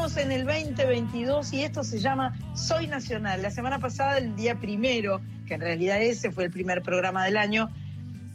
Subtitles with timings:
[0.00, 3.42] En el 2022 y esto se llama Soy Nacional.
[3.42, 7.36] La semana pasada, el día primero, que en realidad ese fue el primer programa del
[7.36, 7.68] año,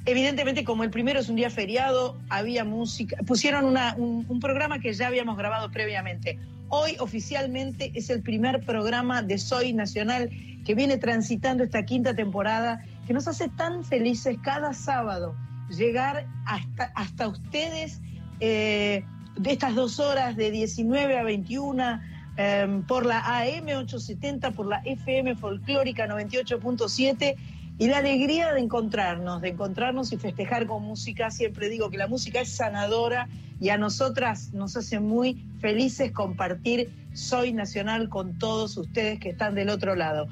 [0.06, 5.08] evidentemente como el primero es un día feriado, había música, pusieron un programa que ya
[5.08, 6.38] habíamos grabado previamente.
[6.70, 10.30] Hoy oficialmente es el primer programa de Soy Nacional
[10.64, 15.36] que viene transitando esta quinta temporada que nos hace tan felices cada sábado
[15.70, 18.02] llegar hasta, hasta ustedes
[18.40, 19.04] eh,
[19.38, 22.02] de estas dos horas de 19 a 21
[22.38, 27.36] eh, por la AM 870, por la FM folclórica 98.7
[27.78, 31.30] y la alegría de encontrarnos, de encontrarnos y festejar con música.
[31.32, 33.28] Siempre digo que la música es sanadora
[33.60, 39.56] y a nosotras nos hace muy felices compartir Soy Nacional con todos ustedes que están
[39.56, 40.28] del otro lado.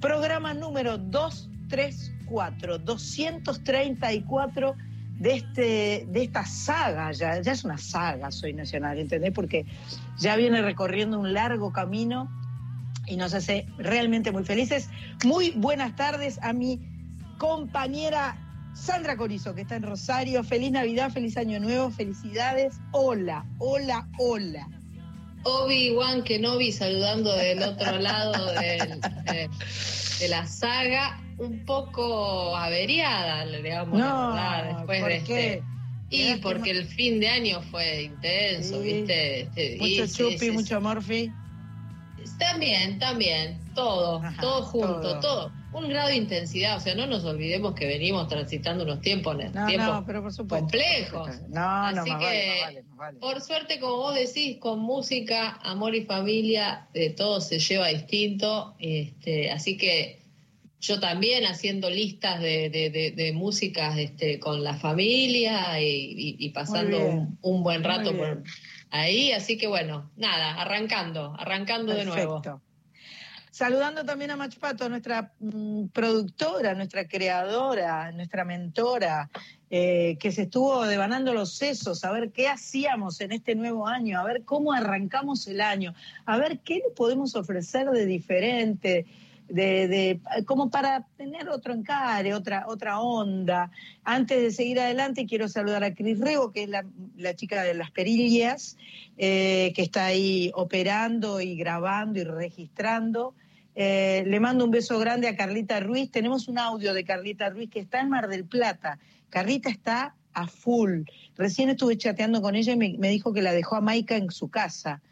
[0.00, 4.74] Programa número 234, 234
[5.18, 9.32] de, este, de esta saga, ya, es una saga Soy Nacional, ¿entendés?
[9.32, 9.66] Porque
[10.18, 12.30] ya viene recorriendo un largo camino
[13.06, 14.88] y nos hace realmente muy felices.
[15.24, 16.80] Muy buenas tardes a mi
[17.38, 18.36] compañera
[18.74, 20.42] Sandra Corizo, que está en Rosario.
[20.44, 22.76] Feliz Navidad, feliz Año Nuevo, felicidades.
[22.92, 24.68] Hola, hola, hola.
[25.44, 29.48] Obi-Wan Kenobi saludando del otro lado de,
[30.20, 35.52] de la saga, un poco averiada, digamos, la No, verdad, después ¿por de qué?
[35.54, 35.64] este.
[36.10, 38.92] Y porque el fin de año fue intenso, Sí.
[38.92, 39.40] ¿viste?
[39.42, 41.30] Este, Mucho chupi, sí, mucho morfi.
[42.38, 45.20] También, también, todo, Ajá, todo junto, todo.
[45.20, 45.52] todo.
[45.72, 49.66] Un grado de intensidad, o sea, no nos olvidemos que venimos transitando unos tiempos, No,
[49.66, 50.64] tiempos no, pero por supuesto.
[50.66, 51.30] complejos.
[51.48, 53.18] No, no, Así que, vale, más vale, más vale.
[53.20, 58.74] Por suerte, como vos decís, con música, amor y familia, de todo se lleva distinto.
[58.78, 60.20] Este, así que
[60.82, 66.36] yo también haciendo listas de, de, de- de músicas este, con la familia y, y-
[66.40, 68.42] y pasando un, un buen rato por
[68.90, 69.30] ahí.
[69.32, 72.34] Así que bueno, nada, arrancando, arrancando de nuevo.
[73.52, 79.28] Saludando también a Machpato, nuestra mm, productora, nuestra creadora, nuestra mentora,
[79.70, 84.18] eh, que se estuvo devanando los sesos, a ver qué hacíamos en este nuevo año,
[84.18, 85.94] a ver cómo arrancamos el año,
[86.24, 89.04] a ver qué le podemos ofrecer de diferente,
[89.52, 93.70] de, como para tener otro encare, otra, otra onda.
[94.04, 96.84] Antes de seguir adelante, quiero saludar a Cris Rego, que es la,
[97.16, 98.76] la chica de las perillas,
[99.18, 103.34] eh, que está ahí operando y grabando y registrando.
[103.74, 106.10] Eh, le mando un beso grande a Carlita Ruiz.
[106.10, 108.98] Tenemos un audio de Carlita Ruiz que está en Mar del Plata.
[109.28, 111.02] Carlita está a full.
[111.36, 114.30] Recién estuve chateando con ella y me, me dijo que la dejó a Maika en
[114.30, 115.02] su casa.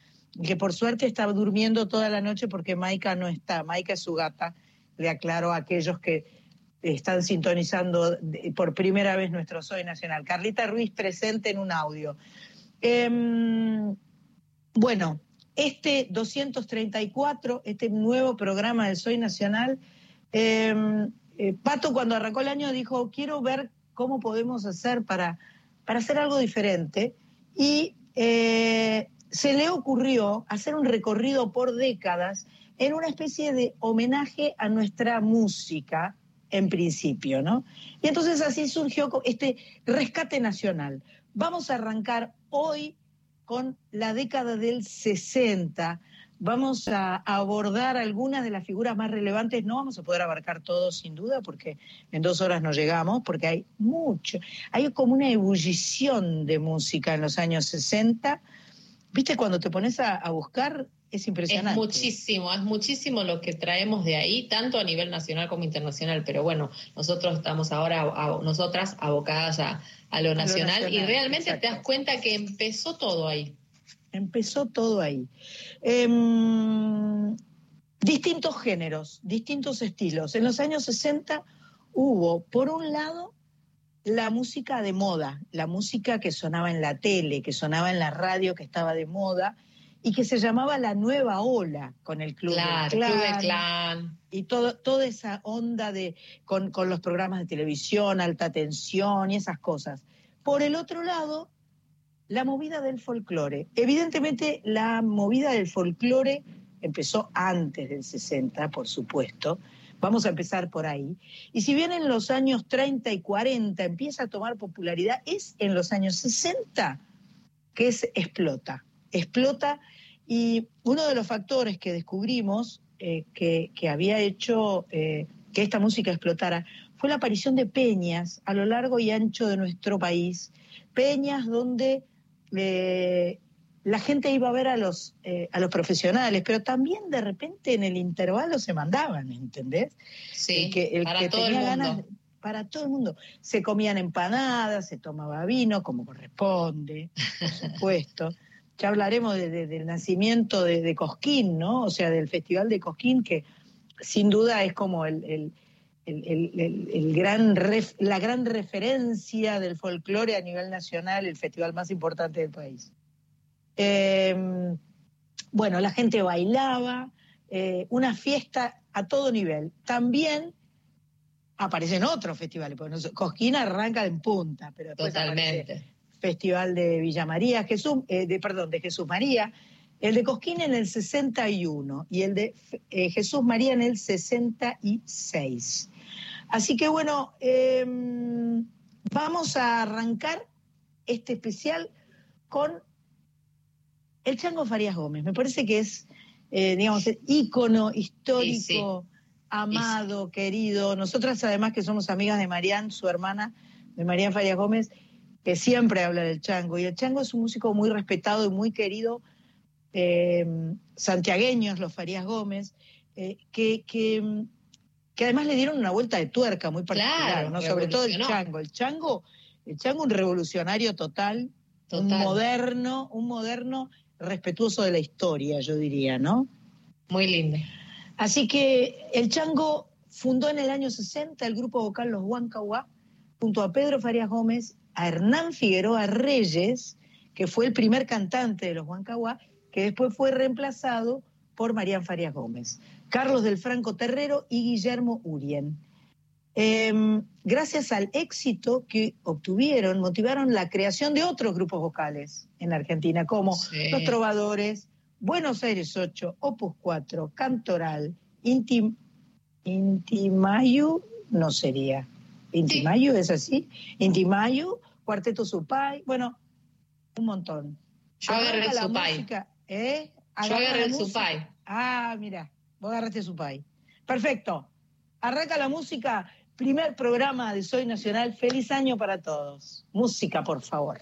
[0.43, 3.65] Que por suerte estaba durmiendo toda la noche porque Maika no está.
[3.65, 4.55] Maika es su gata.
[4.97, 6.25] Le aclaro a aquellos que
[6.83, 8.19] están sintonizando
[8.55, 10.25] por primera vez nuestro Soy Nacional.
[10.25, 12.17] Carlita Ruiz presente en un audio.
[12.81, 13.97] Em,
[14.75, 15.21] bueno,
[15.57, 19.79] este 234, este nuevo programa del Soy Nacional,
[20.33, 25.39] em, eh, Pato cuando arrancó el año dijo, quiero ver cómo podemos hacer para,
[25.85, 27.15] para hacer algo diferente.
[27.55, 32.47] Y eh, se le ocurrió hacer un recorrido por décadas
[32.79, 36.17] en una especie de homenaje a nuestra música,
[36.51, 37.65] en principio, ¿no?
[38.03, 41.03] Y entonces así surgió este rescate nacional.
[41.35, 42.97] Vamos a arrancar hoy
[43.45, 46.01] con la década del 60.
[46.39, 49.63] Vamos a abordar algunas de las figuras más relevantes.
[49.65, 51.77] No vamos a poder abarcar todo, sin duda, porque
[52.13, 54.39] en dos horas no llegamos, porque hay mucho.
[54.73, 58.41] Hay como una ebullición de música en los años 60.
[59.13, 59.37] ¿Viste?
[59.37, 61.79] Cuando te pones a, a buscar, es Es impresionante.
[61.81, 66.43] muchísimo, es muchísimo lo que traemos de ahí, tanto a nivel nacional como internacional, pero
[66.45, 71.67] bueno, nosotros estamos ahora, a- nosotras, abocadas a, a lo lo nacional, y realmente exacto.
[71.69, 73.57] te das cuenta que empezó todo ahí.
[74.13, 75.27] Empezó todo ahí.
[75.83, 77.37] Em,
[78.01, 80.35] distintos géneros, distintos estilos.
[80.35, 81.45] En los años 60
[81.93, 83.35] hubo, por un lado,
[84.05, 88.11] la música de moda, la música que sonaba en la tele, que sonaba en la
[88.11, 89.57] radio, que estaba de moda,
[90.03, 93.47] y que se llamaba la nueva ola con el Club Claro, del Club Clan, de
[93.47, 94.19] Clan.
[94.31, 96.15] y todo, toda esa onda de
[96.45, 100.03] con, con los programas de televisión, alta tensión y esas cosas.
[100.43, 101.51] Por el otro lado,
[102.29, 103.69] la movida del folclore.
[103.75, 106.45] Evidentemente, la movida del folclore
[106.81, 109.59] empezó antes del 60, por supuesto.
[110.01, 111.17] Vamos a empezar por ahí.
[111.53, 115.75] Y si bien en los años 30 y 40 empieza a tomar popularidad, es en
[115.75, 117.01] los años 60
[117.75, 118.85] que es, explota.
[119.13, 119.81] Explota
[120.27, 125.79] Y uno de los factores que descubrimos eh, que, que había hecho eh, que esta
[125.79, 126.65] música explotara
[126.97, 130.53] fue la aparición de peñas a lo largo y ancho de nuestro país.
[130.95, 132.05] Peñas donde
[132.55, 133.41] eh,
[133.85, 137.73] la gente iba a ver a los, eh, a los profesionales, pero también de repente
[137.75, 139.93] en el intervalo se mandaban, ¿entendés?
[140.33, 141.85] Sí, el que, el para que todo el tenía mundo.
[141.87, 142.05] ganas,
[142.41, 143.17] para todo el mundo.
[143.41, 148.31] Se comían empanadas, se tomaba vino, como corresponde, por supuesto.
[148.81, 151.83] Ya hablaremos de- de- del nacimiento de, de Cosquín, ¿no?
[151.83, 153.45] O sea, del Festival de Cosquín, que
[154.01, 155.53] sin duda es como el, el-
[156.07, 161.37] el- el- el- el gran ref- la gran referencia del folclore a nivel nacional, el
[161.37, 162.91] festival más importante del país.
[163.77, 164.37] Eh,
[165.53, 167.11] bueno, la gente bailaba,
[167.49, 169.73] eh, una fiesta a todo nivel.
[169.85, 170.55] También
[171.57, 175.85] aparecen otros festivales, porque Cosquín arranca en punta, pero después Totalmente.
[176.19, 179.53] Festival de Villa María, Jesús, eh, de, perdón, de Jesús María,
[180.01, 182.55] el de Cosquín en el 61 y el de
[182.91, 185.91] eh, Jesús María en el 66.
[186.49, 187.85] Así que bueno, eh,
[189.13, 190.47] vamos a arrancar
[191.07, 191.91] este especial
[192.49, 192.83] con
[194.25, 195.25] el Chango Farías Gómez.
[195.25, 196.07] Me parece que es,
[196.51, 199.07] eh, digamos, el ícono histórico,
[199.49, 200.97] amado, querido.
[200.97, 203.55] Nosotras además que somos amigas de Marián, su hermana,
[203.97, 204.91] de Marián Farías Gómez,
[205.45, 206.79] que siempre habla del Chango.
[206.79, 209.23] Y el Chango es un músico muy respetado y muy querido,
[209.93, 210.47] eh,
[210.97, 212.75] santiagueños, los Farías Gómez,
[213.17, 214.45] eh, que, que,
[215.15, 217.61] que además le dieron una vuelta de tuerca muy particular, Claro, ¿no?
[217.63, 218.19] Sobre todo el.
[218.19, 218.59] Chango.
[218.59, 219.25] El Chango,
[219.67, 221.51] el Chango un revolucionario total,
[221.93, 223.91] un moderno, un moderno
[224.21, 226.47] respetuoso de la historia, yo diría, ¿no?
[227.09, 227.57] Muy lindo.
[228.17, 232.87] Así que el Chango fundó en el año 60 el grupo vocal Los Huancahuá,
[233.41, 236.99] junto a Pedro Farías Gómez, a Hernán Figueroa Reyes,
[237.35, 239.39] que fue el primer cantante de Los Huancahuá,
[239.73, 241.23] que después fue reemplazado
[241.55, 245.79] por Marían Farías Gómez, Carlos del Franco Terrero y Guillermo Urien.
[246.57, 246.93] Eh,
[247.45, 253.55] gracias al éxito que obtuvieron, motivaron la creación de otros grupos vocales en Argentina, como
[253.55, 253.91] Sí.
[253.91, 254.89] Los Trovadores,
[255.21, 258.97] Buenos Aires 8, Opus 4, Cantoral, Intim,
[259.65, 262.07] Intimayu, no sería.
[262.53, 263.69] Intimayu es así.
[263.99, 266.37] Intimayu, Cuarteto Supay, bueno,
[267.17, 267.79] un montón.
[268.19, 269.13] Yo agarré el supay.
[269.13, 270.11] música, ¿eh?
[270.49, 271.47] Yo agarré el supay.
[271.67, 273.63] Ah, mira, vos agarraste Supay.
[274.07, 274.67] Perfecto.
[275.21, 276.27] Arranca la música,
[276.61, 278.35] primer programa de Soy Nacional.
[278.35, 279.87] Feliz año para todos.
[279.95, 280.99] Música, por favor.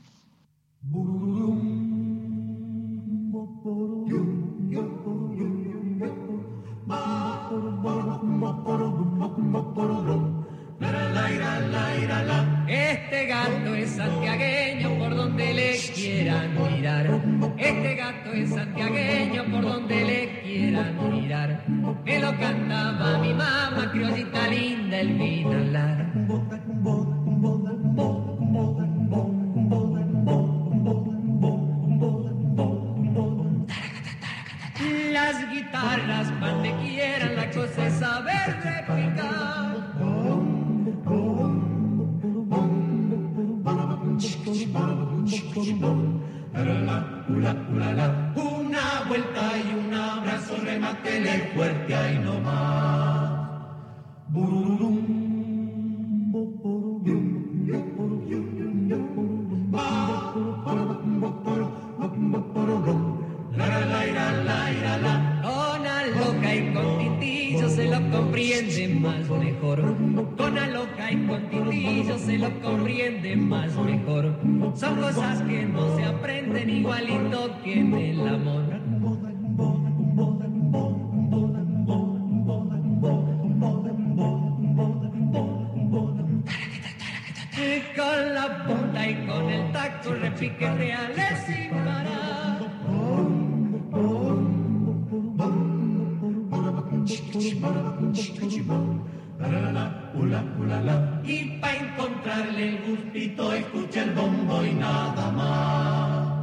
[12.69, 17.09] Este gato es santiagueño por donde le quieran mirar.
[17.57, 21.65] Este gato es santiagueño por donde le quieran mirar.
[22.05, 26.13] Me lo cantaba mi mamá, criollita linda, el Lara.
[35.13, 38.39] Las guitarras donde quieran, la cosa es saber
[47.51, 53.49] Una vuelta y un abrazo, remátele fuerte ahí nomás.
[54.35, 55.18] Con
[68.99, 69.83] más mejor.
[70.37, 74.39] Con loca y con tintillo se lo comprende más mejor.
[74.75, 78.65] Son cosas que no se aprenden igualito que en el amor.
[87.97, 92.19] Con la punta y con el taco repique reales sin parar.
[101.25, 106.38] Y para encontrarle el gustito, escucha el bombo y nada más.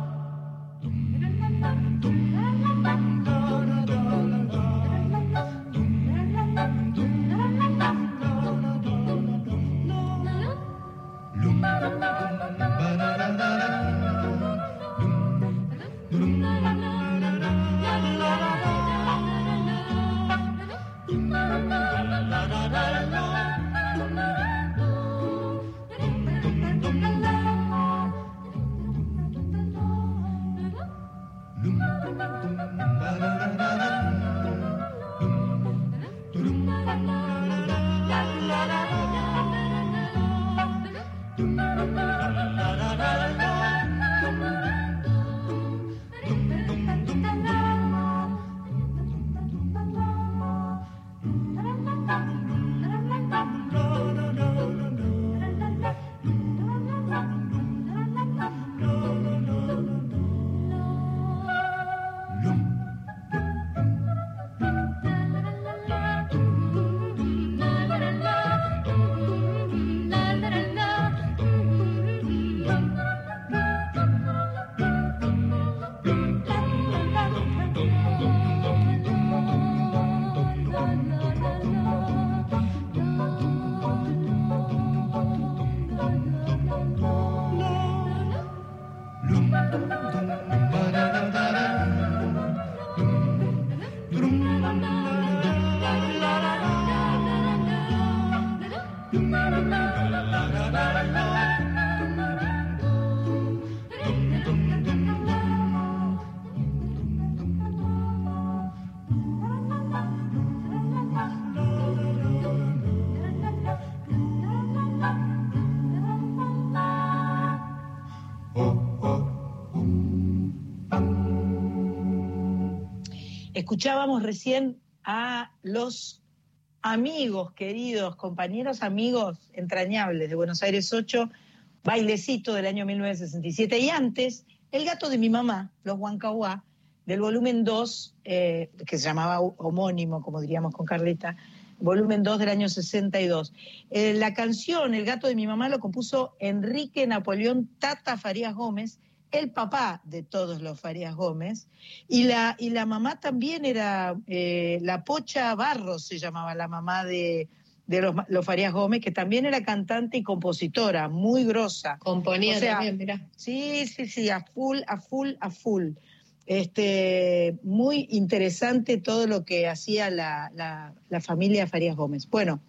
[123.65, 126.21] Escuchábamos recién a los
[126.83, 131.31] amigos, queridos, compañeros amigos entrañables de Buenos Aires 8,
[131.83, 136.63] bailecito del año 1967 y antes, El gato de mi mamá, Los Huancahuá,
[137.07, 141.35] del volumen 2, eh, que se llamaba homónimo, como diríamos con Carlita,
[141.79, 143.51] volumen 2 del año 62.
[143.89, 148.99] Eh, la canción El gato de mi mamá lo compuso Enrique Napoleón Tata Farías Gómez,
[149.39, 151.67] el papá de todos los Farías Gómez,
[152.07, 157.05] y la, y la mamá también era, eh, la Pocha Barros se llamaba la mamá
[157.05, 157.47] de,
[157.87, 161.97] de los, los, Farías Gómez, que también era cantante y compositora, muy grosa.
[161.99, 163.27] Componía o sea, también, mirá.
[163.35, 165.91] Sí, sí, sí, a full, a full, a full.
[166.45, 172.29] Este, muy interesante todo lo que hacía la, la, la familia Farías Gómez.
[172.29, 172.61] Bueno,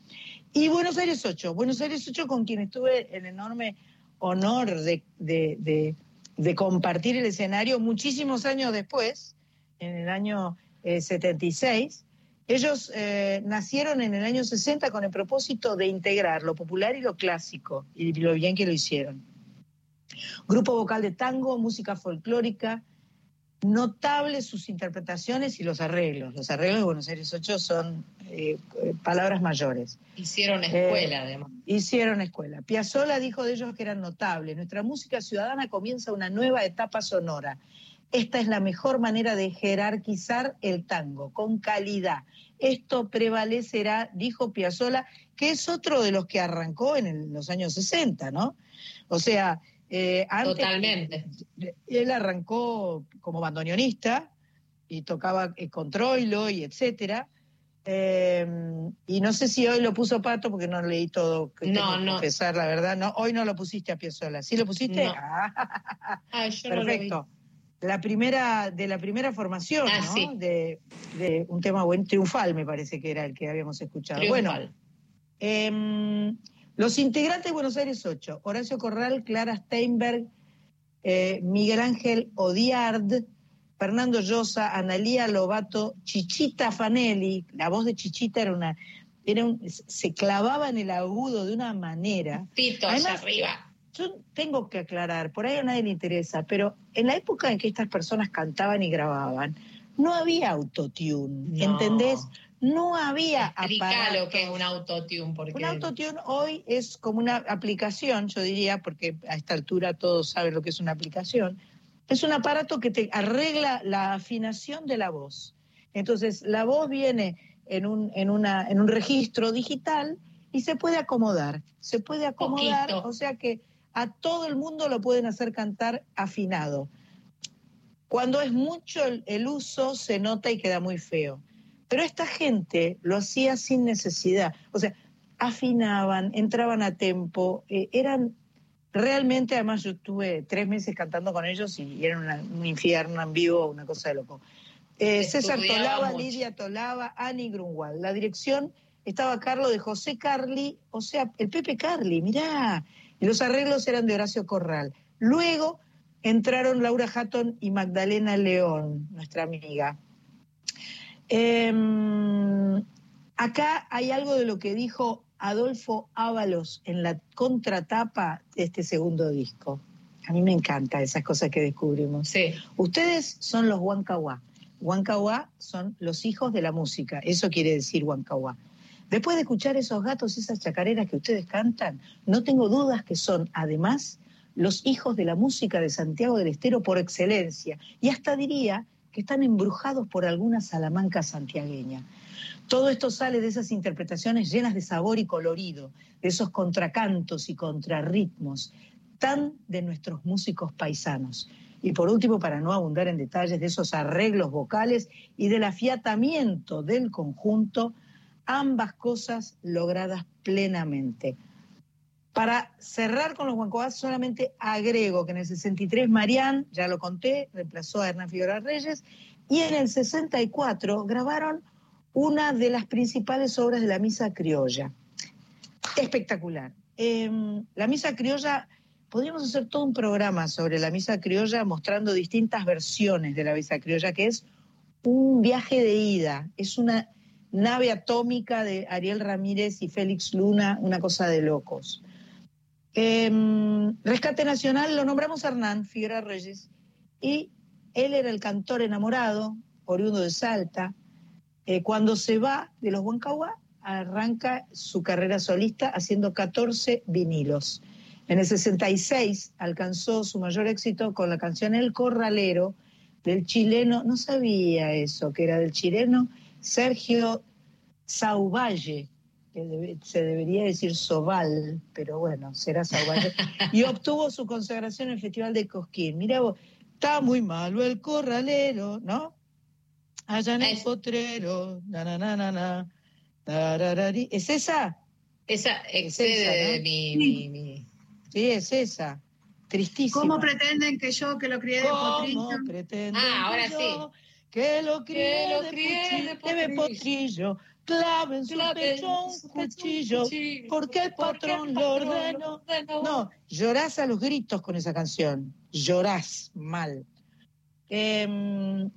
[0.53, 3.77] y Buenos Aires 8, Buenos Aires 8 con quien estuve el enorme
[4.19, 5.95] honor de, de, de,
[6.37, 9.37] de compartir el escenario muchísimos años después,
[9.79, 12.05] en el año eh, 76.
[12.49, 17.01] Ellos eh, nacieron en el año 60 con el propósito de integrar lo popular y
[17.01, 19.25] lo clásico, y lo bien que lo hicieron.
[20.47, 22.85] Grupo vocal de tango, música folclórica,
[23.63, 26.35] notables sus interpretaciones y los arreglos.
[26.35, 28.59] Los arreglos de Buenos Aires 8 son eh,
[29.03, 29.99] palabras mayores.
[30.17, 31.51] Hicieron escuela, eh, además.
[31.65, 32.63] Hicieron escuela.
[32.63, 34.57] Piazzolla dijo de ellos que eran notables.
[34.57, 37.59] Nuestra música ciudadana comienza una nueva etapa sonora.
[38.13, 42.23] Esta es la mejor manera de jerarquizar el tango, con calidad.
[42.59, 47.75] Esto prevalecerá, dijo Piazzolla, que es otro de los que arrancó en el, los años
[47.75, 48.55] 60, ¿no?
[49.09, 49.61] O sea,
[49.91, 51.27] eh, antes, Totalmente.
[51.87, 54.33] Él arrancó como bandoneonista
[54.89, 57.29] y tocaba con Troilo y etcétera.
[57.85, 58.45] Eh,
[59.07, 61.53] y no sé si hoy lo puso Pato porque no leí todo.
[61.55, 62.13] Que no, no.
[62.13, 63.13] Confesar la verdad, no.
[63.17, 64.43] Hoy no lo pusiste a Piazzolla.
[64.43, 65.05] ¿Sí lo pusiste?
[65.05, 65.15] No.
[65.17, 67.29] Ah, yo Perfecto.
[67.29, 67.37] No
[67.81, 70.13] la primera de la primera formación, ah, ¿no?
[70.13, 70.31] Sí.
[70.37, 70.81] De,
[71.19, 74.21] de, un tema buen triunfal, me parece que era el que habíamos escuchado.
[74.21, 74.43] Triunfal.
[74.43, 74.75] Bueno,
[75.41, 76.33] eh,
[76.77, 80.27] los integrantes de Buenos Aires 8, Horacio Corral, Clara Steinberg,
[81.03, 83.25] eh, Miguel Ángel Odiard,
[83.79, 88.77] Fernando Llosa, Analía Lobato, Chichita Fanelli, la voz de Chichita era una,
[89.25, 92.47] era un, se clavaba en el agudo de una manera.
[92.55, 93.73] Pito Además, arriba.
[93.95, 97.59] Yo tengo que aclarar, por ahí a nadie le interesa, pero en la época en
[97.59, 99.57] que estas personas cantaban y grababan,
[99.97, 101.73] no había autotune, No.
[101.73, 102.21] ¿entendés?
[102.67, 107.37] No había Explica lo que es un autotune, porque Un autotune hoy es como una
[107.37, 111.59] aplicación, yo diría, porque a esta altura todos saben lo que es una aplicación.
[112.09, 115.55] Es un aparato que te arregla la afinación de la voz.
[115.95, 120.19] Entonces, la voz viene en un, en una, en un registro digital
[120.51, 121.63] y se puede acomodar.
[121.79, 123.09] Se puede acomodar, Poquito.
[123.09, 123.61] o sea que
[123.93, 126.89] a todo el mundo lo pueden hacer cantar afinado.
[128.09, 131.41] Cuando es mucho el, el uso, se nota y queda muy feo.
[131.89, 134.55] Pero esta gente lo hacía sin necesidad.
[134.73, 134.95] O sea,
[135.39, 138.35] afinaban, entraban a tempo, eh, eran
[138.93, 143.33] realmente, además yo estuve tres meses cantando con ellos y era una- un infierno en
[143.33, 144.41] vivo, una cosa de loco.
[144.99, 146.19] Eh, César Tolaba, mucho.
[146.19, 148.01] Lidia Tolaba, Ani Grunwald.
[148.01, 148.73] La dirección
[149.05, 152.85] estaba a cargo de José Carli, o sea, el Pepe Carli, mirá.
[153.21, 154.95] Y los arreglos eran de Horacio Corral.
[155.19, 155.79] Luego
[156.23, 159.99] entraron Laura Hatton y Magdalena León, nuestra amiga.
[161.29, 162.85] Em,
[163.37, 169.31] acá hay algo de lo que dijo Adolfo Ábalos en la contratapa de este segundo
[169.31, 169.81] disco.
[170.29, 172.29] A mí me encanta esas cosas que descubrimos.
[172.29, 172.55] Sí.
[172.77, 174.41] Ustedes son los Huancahuá.
[174.81, 177.21] Huancahuá son los hijos de la música.
[177.21, 178.57] Eso quiere decir Huancahuá.
[179.11, 183.49] Después de escuchar esos gatos, esas chacareras que ustedes cantan, no tengo dudas que son,
[183.53, 184.19] además,
[184.57, 187.79] los hijos de la música de Santiago del Estero por excelencia.
[188.01, 188.85] Y hasta diría
[189.17, 192.05] que están embrujados por alguna salamanca santiagueña.
[192.69, 197.55] Todo esto sale de esas interpretaciones llenas de sabor y colorido, de esos contracantos y
[197.55, 198.75] contrarritmos,
[199.19, 201.49] tan de nuestros músicos paisanos.
[201.81, 205.09] Y por último, para no abundar en detalles de esos arreglos vocales
[205.39, 207.95] y del afiatamiento del conjunto,
[208.45, 211.39] ambas cosas logradas plenamente.
[212.37, 217.49] Para cerrar con los Huancoás, solamente agrego que en el 63 Marián, ya lo conté,
[217.55, 219.05] reemplazó a Hernán Figueroa Reyes,
[219.49, 221.63] y en el 64 grabaron
[222.13, 224.93] una de las principales obras de la Misa Criolla.
[225.97, 226.73] Espectacular.
[226.99, 227.31] Eh,
[227.75, 228.69] la Misa Criolla,
[229.09, 233.81] podríamos hacer todo un programa sobre la Misa Criolla mostrando distintas versiones de la Misa
[233.81, 234.45] Criolla, que es
[235.05, 237.09] un viaje de ida, es una
[237.51, 242.03] nave atómica de Ariel Ramírez y Félix Luna, una cosa de locos.
[242.99, 243.31] Eh,
[244.05, 246.71] Rescate Nacional lo nombramos Hernán Figueroa Reyes
[247.21, 247.51] y
[247.93, 250.95] él era el cantor enamorado oriundo de Salta.
[251.67, 257.83] Eh, cuando se va de los Huancahuá, arranca su carrera solista haciendo 14 vinilos.
[258.29, 262.75] En el 66 alcanzó su mayor éxito con la canción El Corralero
[263.25, 266.29] del chileno, no sabía eso, que era del chileno
[266.61, 267.43] Sergio
[268.07, 269.11] Sauvalle,
[269.57, 273.33] que debe- se debería decir Sobal, pero bueno, será Sauvalle,
[273.73, 276.19] y obtuvo su consagración en el Festival de Cosquín.
[276.19, 276.59] Mira vos,
[276.93, 279.35] está muy malo el corralero, ¿no?
[280.27, 282.87] Allá en el Es- potrero, na, na, na, na, na,
[283.45, 284.29] tararari.
[284.31, 284.99] ¿Es esa?
[285.47, 286.73] Esa Es excede esa, ¿no?
[286.73, 287.87] de mi, mi, mi-
[288.31, 289.23] Sí, es esa.
[289.69, 290.21] Tristísima.
[290.21, 292.49] ¿Cómo pretenden que yo, que lo crié de ¿Cómo potrillo?
[292.67, 294.19] pretenden Ah, ahora que yo, sí.
[294.51, 297.59] Que lo crié Que lo de crié potrillo, de de potrillo.
[297.87, 302.39] Clave en su pecho un cuchillo, cuchillo, porque el porque el patrón lo patrón ordenó.
[302.39, 303.03] lo ordenó.
[303.03, 307.07] No, llorás a los gritos con esa canción, llorás mal.
[307.89, 308.91] Em,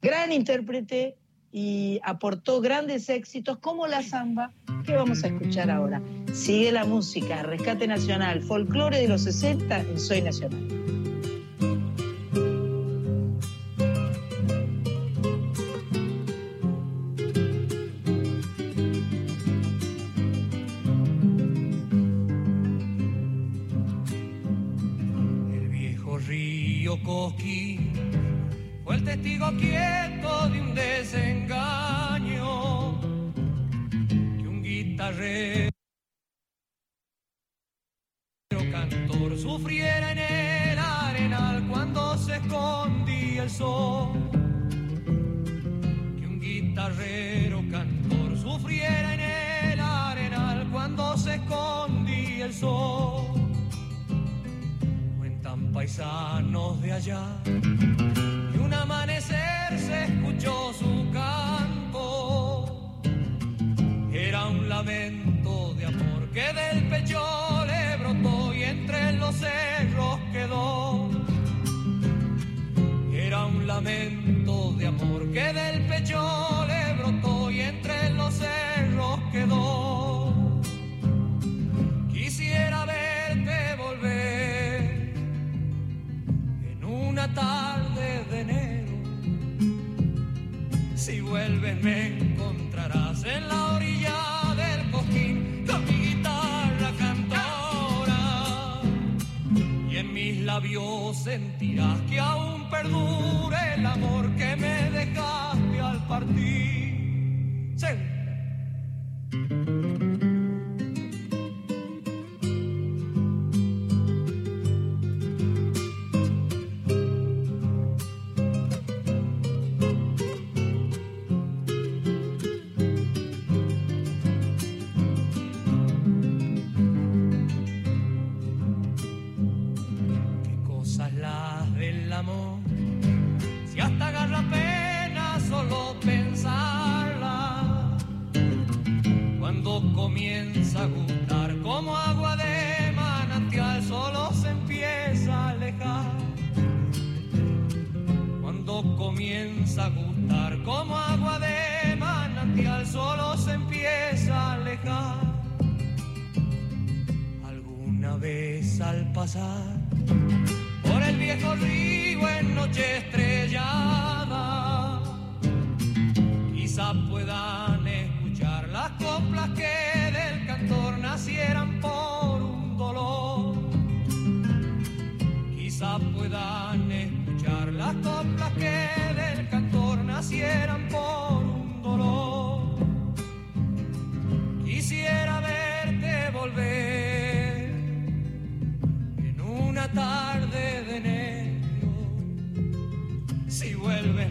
[0.00, 1.16] gran intérprete
[1.50, 4.52] y aportó grandes éxitos como la samba
[4.84, 6.00] que vamos a escuchar ahora.
[6.32, 10.91] Sigue la música, Rescate Nacional, folclore de los 60 en Soy Nacional.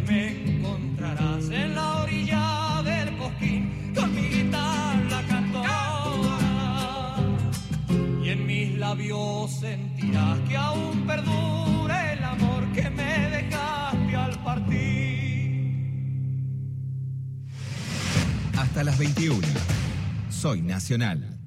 [0.08, 7.16] Me encontrarás en la orilla del cosquín con mi guitarra cantora.
[8.24, 15.02] Y en mis labios sentirás que aún perdura el amor que me dejaste al partir.
[18.58, 19.46] Hasta las 21.
[20.30, 21.41] Soy Nacional.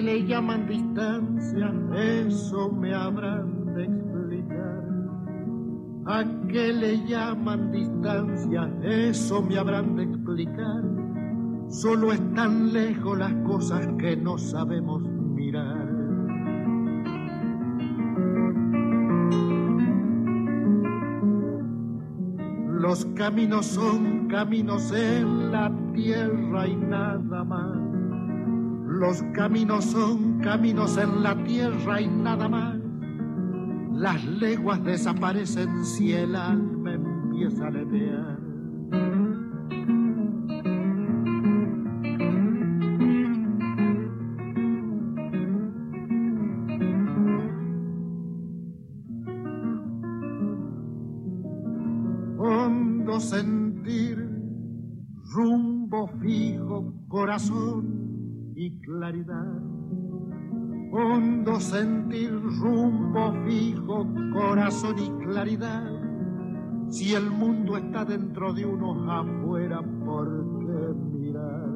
[0.00, 1.74] ¿A qué le llaman distancia?
[1.94, 4.84] Eso me habrán de explicar.
[6.06, 8.72] ¿A qué le llaman distancia?
[8.82, 10.82] Eso me habrán de explicar.
[11.68, 15.86] Solo están lejos las cosas que no sabemos mirar.
[22.70, 27.89] Los caminos son caminos en la tierra y nada más.
[29.00, 32.76] Los caminos son caminos en la tierra y nada más.
[33.94, 38.49] Las leguas desaparecen si el alma empieza a aletear.
[61.40, 65.90] Hondo sentir, rumbo fijo, corazón y claridad.
[66.90, 71.70] Si el mundo está dentro de uno, afuera, ¿por qué mirar?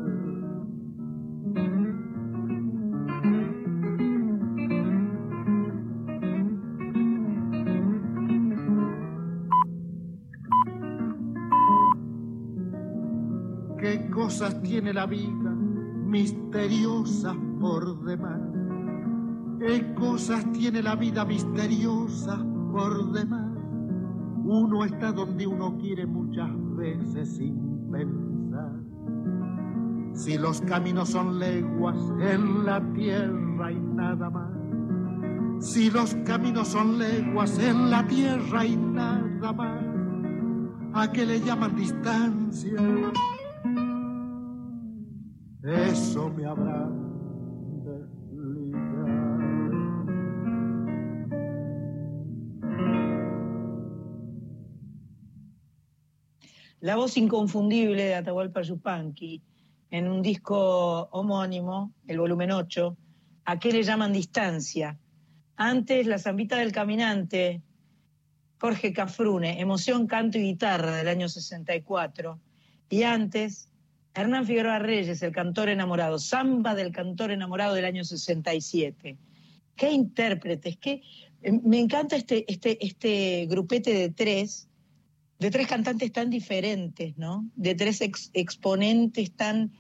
[13.78, 15.54] ¿Qué cosas tiene la vida
[16.04, 18.53] misteriosas por demás?
[19.66, 22.38] ¿Qué cosas tiene la vida misteriosas
[22.70, 23.50] por demás?
[24.44, 28.74] Uno está donde uno quiere muchas veces sin pensar.
[30.12, 34.52] Si los caminos son leguas en la tierra y nada más.
[35.60, 39.82] Si los caminos son leguas en la tierra y nada más,
[40.92, 42.82] ¿a qué le llaman distancia?
[45.62, 47.03] Eso me habrá
[56.84, 59.40] La voz inconfundible de Atahualpa Yupanqui
[59.90, 62.94] en un disco homónimo, el volumen 8,
[63.46, 64.98] ¿A qué le llaman distancia?
[65.56, 67.62] Antes, La Zambita del Caminante,
[68.60, 72.38] Jorge Cafrune, Emoción, Canto y Guitarra del año 64.
[72.90, 73.70] Y antes,
[74.12, 79.16] Hernán Figueroa Reyes, El Cantor Enamorado, Samba del Cantor Enamorado del año 67.
[79.74, 81.00] Qué intérpretes, qué...
[81.62, 84.68] Me encanta este, este, este grupete de tres,
[85.38, 87.48] de tres cantantes tan diferentes, ¿no?
[87.56, 89.72] De tres ex- exponentes tan,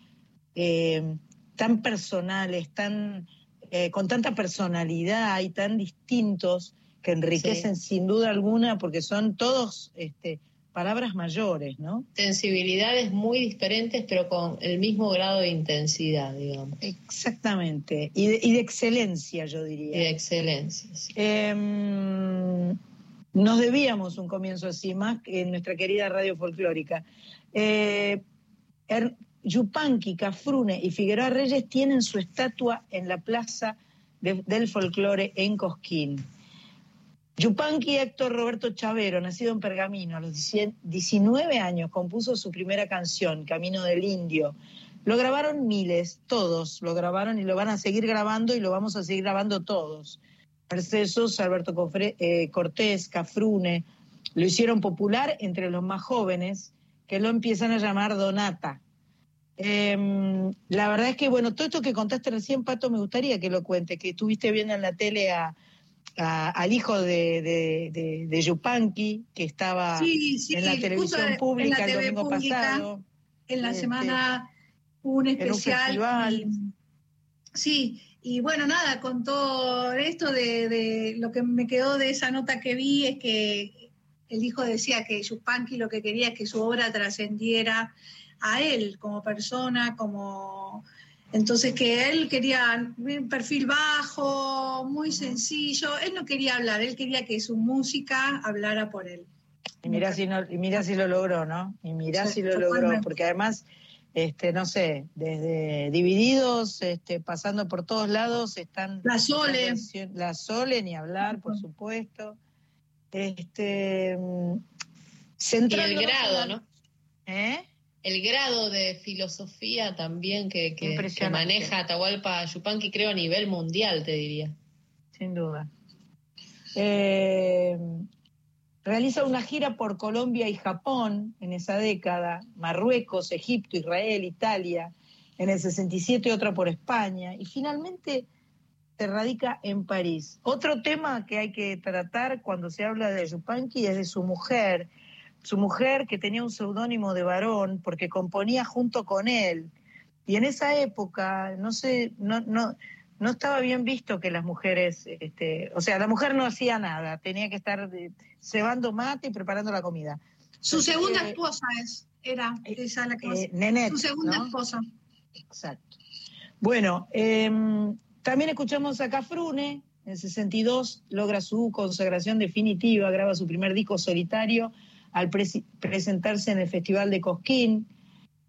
[0.54, 1.16] eh,
[1.56, 3.26] tan personales, tan,
[3.70, 9.92] eh, con tanta personalidad y tan distintos que enriquecen sin duda alguna porque son todos
[9.94, 10.40] este,
[10.72, 12.04] palabras mayores, ¿no?
[12.14, 16.78] Sensibilidades muy diferentes, pero con el mismo grado de intensidad, digamos.
[16.80, 18.10] Exactamente.
[18.14, 19.96] Y de, y de excelencia, yo diría.
[19.96, 20.90] Y de excelencia.
[20.94, 21.12] sí.
[21.14, 22.74] Eh,
[23.34, 27.04] nos debíamos un comienzo así, más que en nuestra querida radio folclórica.
[27.52, 28.22] Eh,
[29.42, 33.76] Yupanqui, Cafrune y Figueroa Reyes tienen su estatua en la plaza
[34.20, 36.24] de- del folclore en Cosquín.
[37.36, 40.32] Yupanqui Héctor Roberto Chavero, nacido en Pergamino a los
[40.84, 44.54] 19 años, compuso su primera canción, Camino del Indio.
[45.04, 48.96] Lo grabaron miles, todos lo grabaron y lo van a seguir grabando y lo vamos
[48.96, 50.20] a seguir grabando todos.
[50.70, 53.84] Mercedes Alberto Cofre- eh, Cortés, Cafrune,
[54.34, 56.72] lo hicieron popular entre los más jóvenes,
[57.06, 58.80] que lo empiezan a llamar Donata.
[59.56, 63.50] Em, la verdad es que, bueno, todo esto que contaste recién, Pato, me gustaría que
[63.50, 65.54] lo cuente, que estuviste viendo en la tele a,
[66.16, 71.36] a- al hijo de, de, de, de Yupanqui, que estaba Sí, sí, en la televisión
[71.38, 73.00] pública la el TV domingo pública, pasado.
[73.46, 74.50] En la Este, semana
[75.02, 76.32] un un especial.
[76.32, 76.72] y-
[77.52, 82.30] sí, y bueno, nada, con todo esto de, de lo que me quedó de esa
[82.30, 83.90] nota que vi es que
[84.30, 87.94] el hijo decía que Yupanqui lo que quería es que su obra trascendiera
[88.40, 90.84] a él como persona, como
[91.32, 97.26] entonces que él quería un perfil bajo, muy sencillo, él no quería hablar, él quería
[97.26, 99.26] que su música hablara por él.
[99.82, 101.74] Y mirá si, no, y mirá si lo logró, ¿no?
[101.82, 103.66] Y mirá Sí, si lo logró, porque además,
[104.14, 109.00] este, no sé, desde Divididos, este, pasando por todos lados, están...
[109.04, 109.74] La Sole.
[110.14, 112.36] La Sole, ni hablar, por supuesto.
[113.10, 114.56] Este, mm,
[115.50, 116.62] Y el grado, la- ¿no?
[117.26, 117.58] ¿Eh?
[118.02, 120.96] El grado de filosofía también que, que-
[121.30, 124.52] maneja Atahualpa Yupanqui, creo, a nivel mundial, te diría.
[125.12, 125.68] Sin duda.
[126.76, 127.78] Eh,
[128.84, 134.92] realiza una gira por Colombia y Japón en esa década, Marruecos, Egipto, Israel, Italia,
[135.38, 138.26] en el 67 otra por España, y finalmente
[138.98, 140.38] se radica en París.
[140.42, 144.88] Otro tema que hay que tratar cuando se habla de Yupanqui es de su mujer,
[145.42, 149.70] su mujer que tenía un seudónimo de varón porque componía junto con él.
[150.26, 152.76] Y en esa época, no sé, no, no,
[153.18, 157.18] no estaba bien visto que las mujeres, este, o sea, la mujer no hacía nada,
[157.18, 160.18] tenía que estar eh, cebando mate y preparando la comida.
[160.60, 164.46] Su segunda que, esposa es, era esa la que eh, Nenet, Su segunda ¿no?
[164.46, 164.80] esposa.
[165.34, 165.98] Exacto.
[166.60, 167.50] Bueno, eh,
[168.22, 173.98] también escuchamos a Cafrune, en el 62 logra su consagración definitiva, graba su primer disco
[173.98, 174.72] solitario
[175.12, 177.86] al presentarse en el Festival de Cosquín.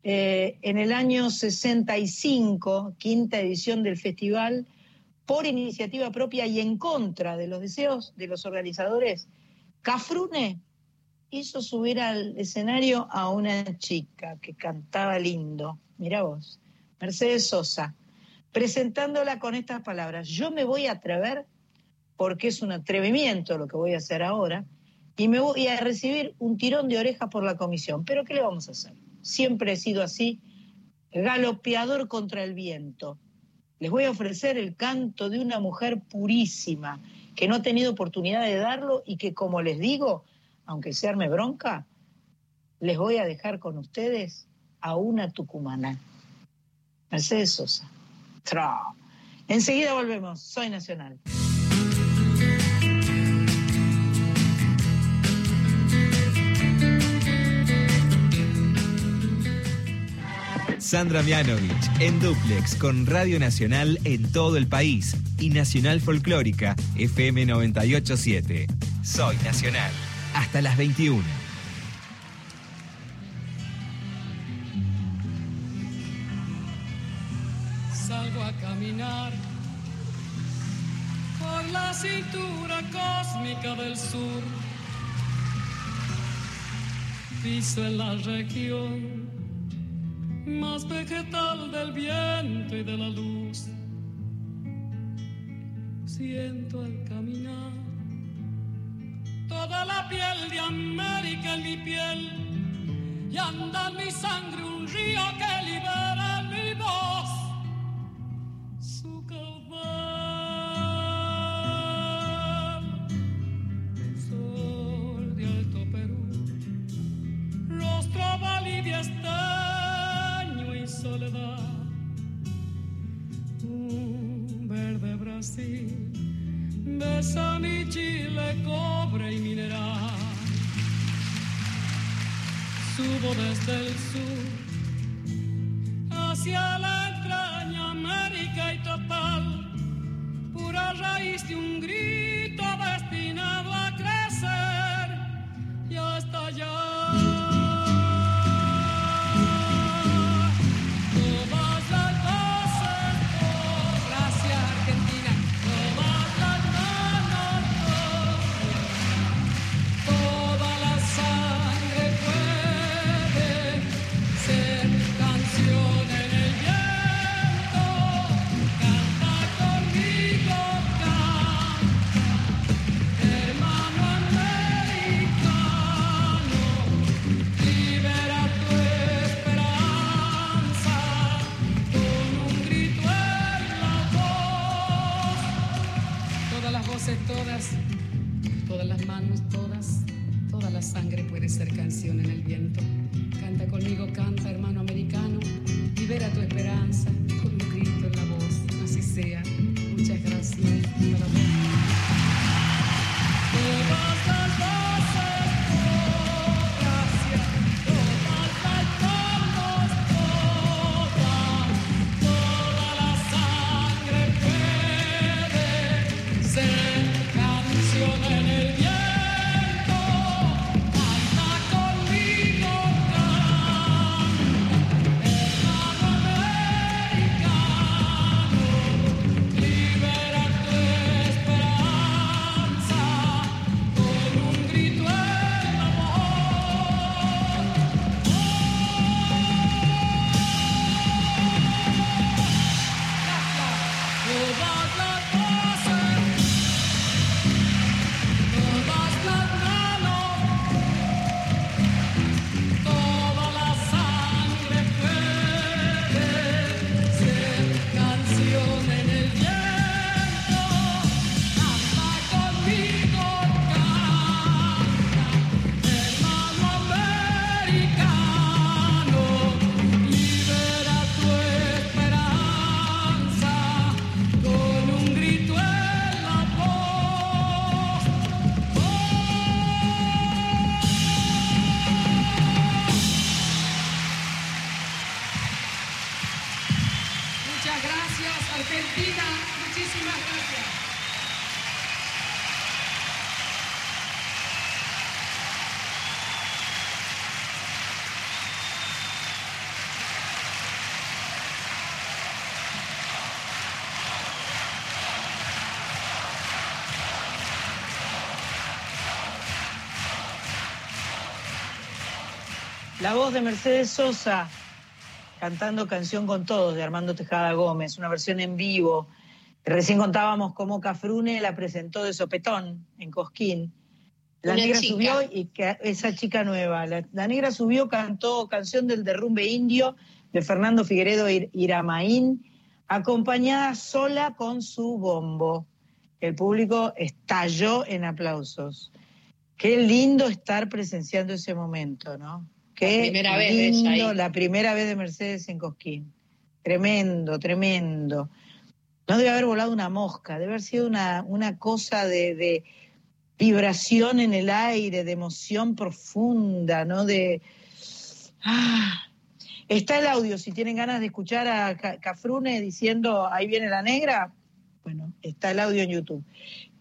[0.08, 4.68] Eh, en el año 65, quinta edición del festival,
[5.26, 9.28] por iniciativa propia y en contra de los deseos de los organizadores,
[9.82, 10.60] Cafrune
[11.32, 15.80] hizo subir al escenario a una chica que cantaba lindo.
[15.98, 16.60] Mira vos,
[17.02, 17.96] Mercedes Sosa,
[18.52, 20.28] presentándola con estas palabras.
[20.28, 21.48] Yo me voy a atrever
[22.15, 24.65] porque es un atrevimiento lo que voy a hacer ahora
[25.18, 28.06] y me voy a recibir un tirón de orejas por la comisión.
[28.06, 28.94] Pero ¿qué le vamos a hacer?
[29.25, 30.39] Siempre he sido así,
[31.11, 33.17] galopeador contra el viento.
[33.79, 37.01] Les voy a ofrecer el canto de una mujer purísima
[37.35, 40.25] que no ha tenido oportunidad de darlo y que, como les digo,
[40.67, 41.88] aunque se arme bronca,
[42.79, 44.47] les voy a dejar con ustedes
[44.79, 45.97] a una tucumana.
[47.09, 47.89] Mercedes Sosa.
[49.47, 50.39] Enseguida volvemos.
[50.39, 51.19] Soy Nacional.
[60.86, 67.48] Sandra Mianovich en Duplex con Radio Nacional en todo el país y Nacional Folclórica FM
[67.48, 68.67] 987.
[69.02, 69.91] Soy Nacional.
[70.36, 71.24] Hasta las 21.
[78.08, 79.34] Salgo a caminar
[81.39, 84.43] por la cintura cósmica del sur.
[87.41, 89.24] Piso en la región
[90.45, 93.67] más vegetal del viento y de la luz.
[96.05, 97.71] Siento al caminar
[99.47, 105.21] toda la piel de América en mi piel y anda en mi sangre un río
[105.38, 106.73] que libera mi
[128.56, 130.12] Chile, cobre y mineral.
[132.96, 134.46] Subo desde el sur
[136.12, 139.72] hacia la entraña América y total,
[140.54, 141.94] pura raíz de un grito
[313.26, 314.47] voz de Mercedes Sosa
[315.39, 319.07] cantando Canción con Todos de Armando Tejada Gómez, una versión en vivo.
[319.63, 323.73] Recién contábamos cómo Cafrune la presentó de sopetón en Cosquín.
[324.43, 324.93] La Una negra chica.
[324.93, 325.49] subió y
[325.82, 329.95] esa chica nueva, la, la negra subió, cantó canción del derrumbe indio
[330.32, 332.45] de Fernando Figueredo Ir- Iramaín,
[332.88, 335.65] acompañada sola con su bombo.
[336.21, 338.91] El público estalló en aplausos.
[339.57, 342.47] Qué lindo estar presenciando ese momento, ¿no?
[342.76, 344.15] Qué primera vez de ella lindo, ahí.
[344.15, 346.13] la primera vez de Mercedes en Cosquín.
[346.61, 348.30] Tremendo, tremendo.
[349.07, 352.63] No debe haber volado una mosca, debe haber sido una, una cosa de, de
[353.38, 357.05] vibración en el aire, de emoción profunda, ¿no?
[357.05, 357.41] De.
[358.43, 359.01] Ah.
[359.67, 363.82] Está el audio, si tienen ganas de escuchar a Ca- Cafrune diciendo ahí viene la
[363.82, 364.32] negra,
[364.84, 366.23] bueno, está el audio en YouTube.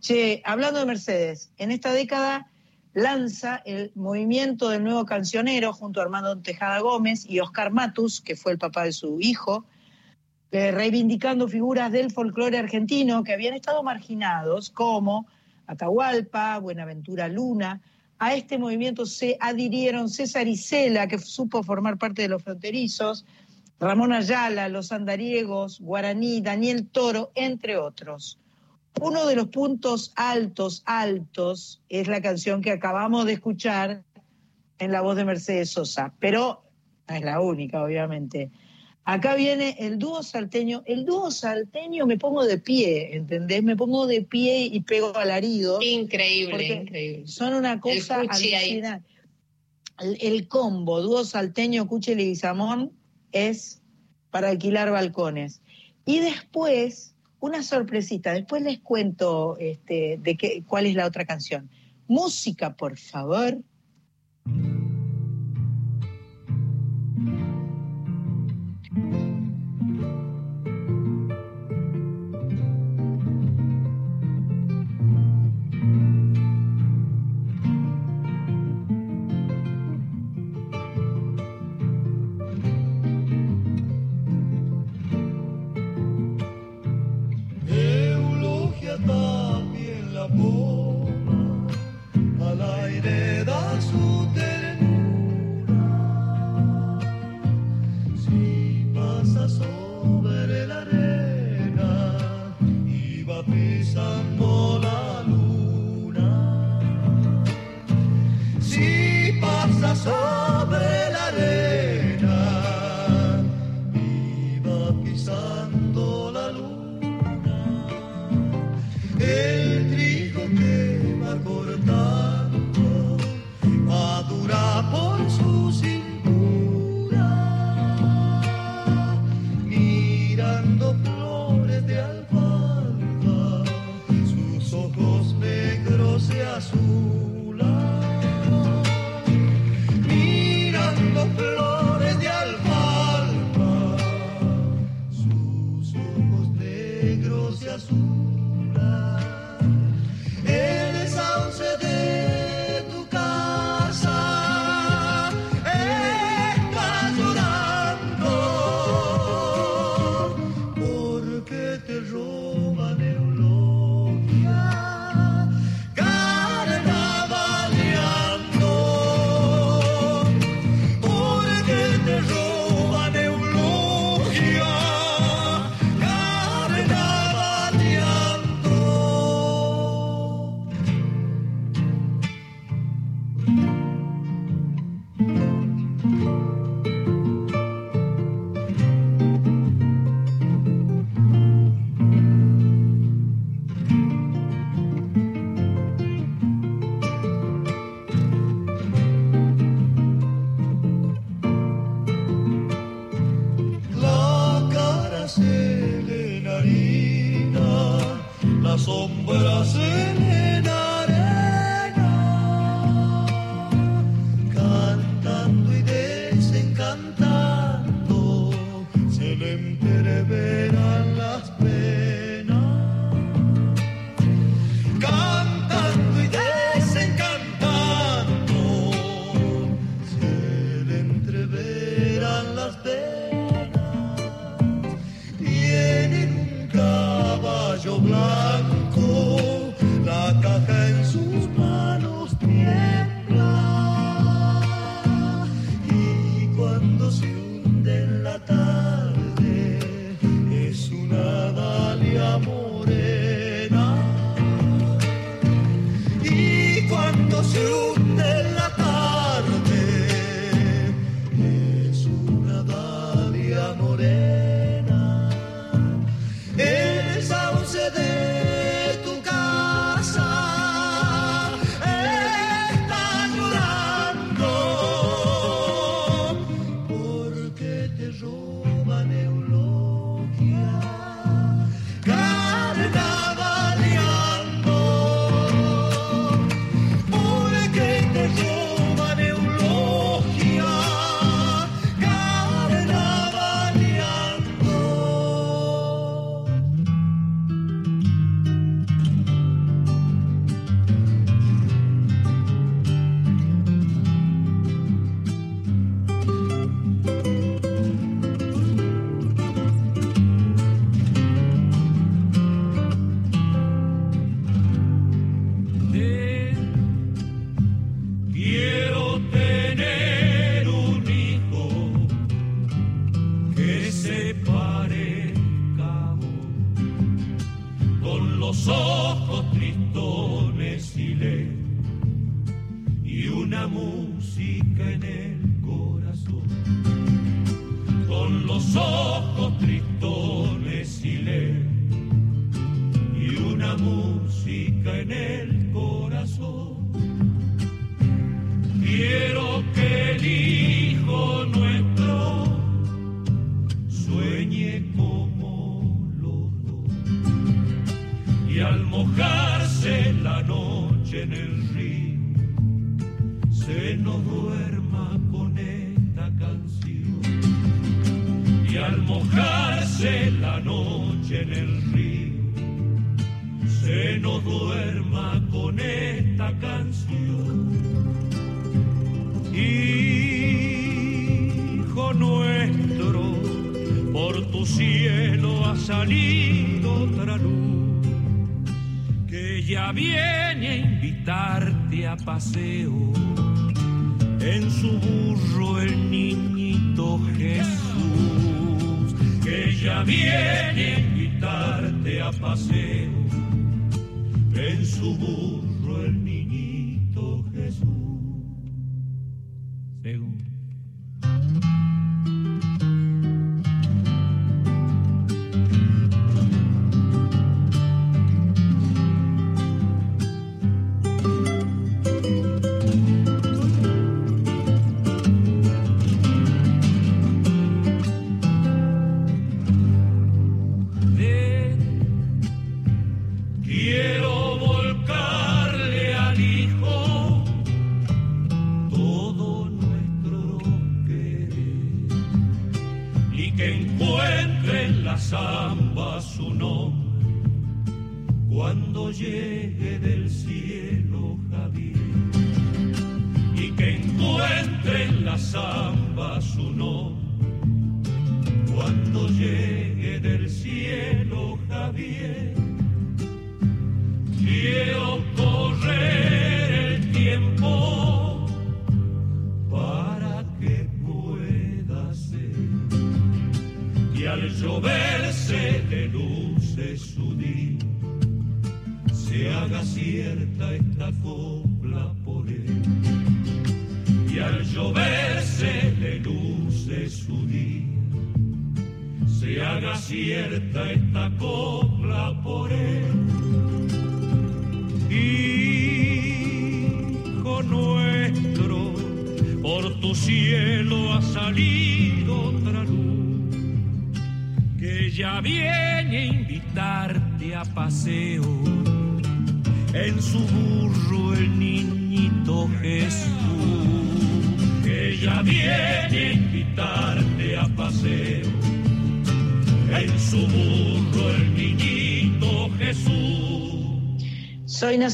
[0.01, 2.51] Che, hablando de Mercedes, en esta década
[2.95, 8.37] lanza el movimiento del nuevo cancionero junto a Armando Tejada Gómez y Oscar Matus, que
[8.37, 9.67] fue el papá de su hijo,
[10.53, 15.27] eh, reivindicando figuras del folclore argentino que habían estado marginados, como
[15.67, 17.83] Atahualpa, Buenaventura Luna.
[18.21, 23.27] A este movimiento se adhirieron César Isela, que supo formar parte de los fronterizos,
[23.81, 28.39] Ramón Ayala, Los Andariegos, Guaraní, Daniel Toro, entre otros.
[29.01, 34.05] Uno de los puntos altos, altos, es la canción que acabamos de escuchar
[34.79, 36.65] en la voz de Mercedes Sosa, pero
[37.09, 38.51] no es la única, obviamente.
[39.05, 40.83] Acá viene el dúo salteño.
[40.87, 43.63] El dúo salteño me pongo de pie, ¿entendés?
[43.63, 45.85] Me pongo de pie y pego alaridos.
[45.85, 47.27] Increíble, increíble.
[47.27, 49.11] Son una cosa El alucinante.
[50.01, 52.93] El, el combo dúo salteño, Cuchi y Leguizamón
[53.33, 53.83] es
[54.31, 55.61] para alquilar balcones.
[56.07, 57.14] Y después,
[57.45, 61.69] una sorpresita, después les cuento este, de qué, cuál es la otra canción.
[62.09, 63.59] Música, por favor.
[328.05, 331.49] con los ojos tristones y le
[333.03, 336.43] y una música en el corazón.
[338.07, 341.63] Con los ojos tristones y le
[343.19, 346.93] y una música en el corazón.
[348.83, 350.19] Quiero que
[361.25, 362.15] en el río.
[363.51, 367.21] Se nos duerma con esta canción.
[368.69, 372.35] Y al mojarse la noche en el río
[373.81, 377.73] se nos duerma con esta canción.
[379.55, 380.05] Hijo
[382.15, 383.23] nuestro,
[384.13, 387.64] por tu cielo ha salido otra luz
[389.67, 393.13] ya viene a invitarte a paseo.
[394.41, 399.15] En su burro el niñito Jesús,
[399.83, 403.11] ya viene a invitarte a paseo.
[404.55, 405.64] En su burro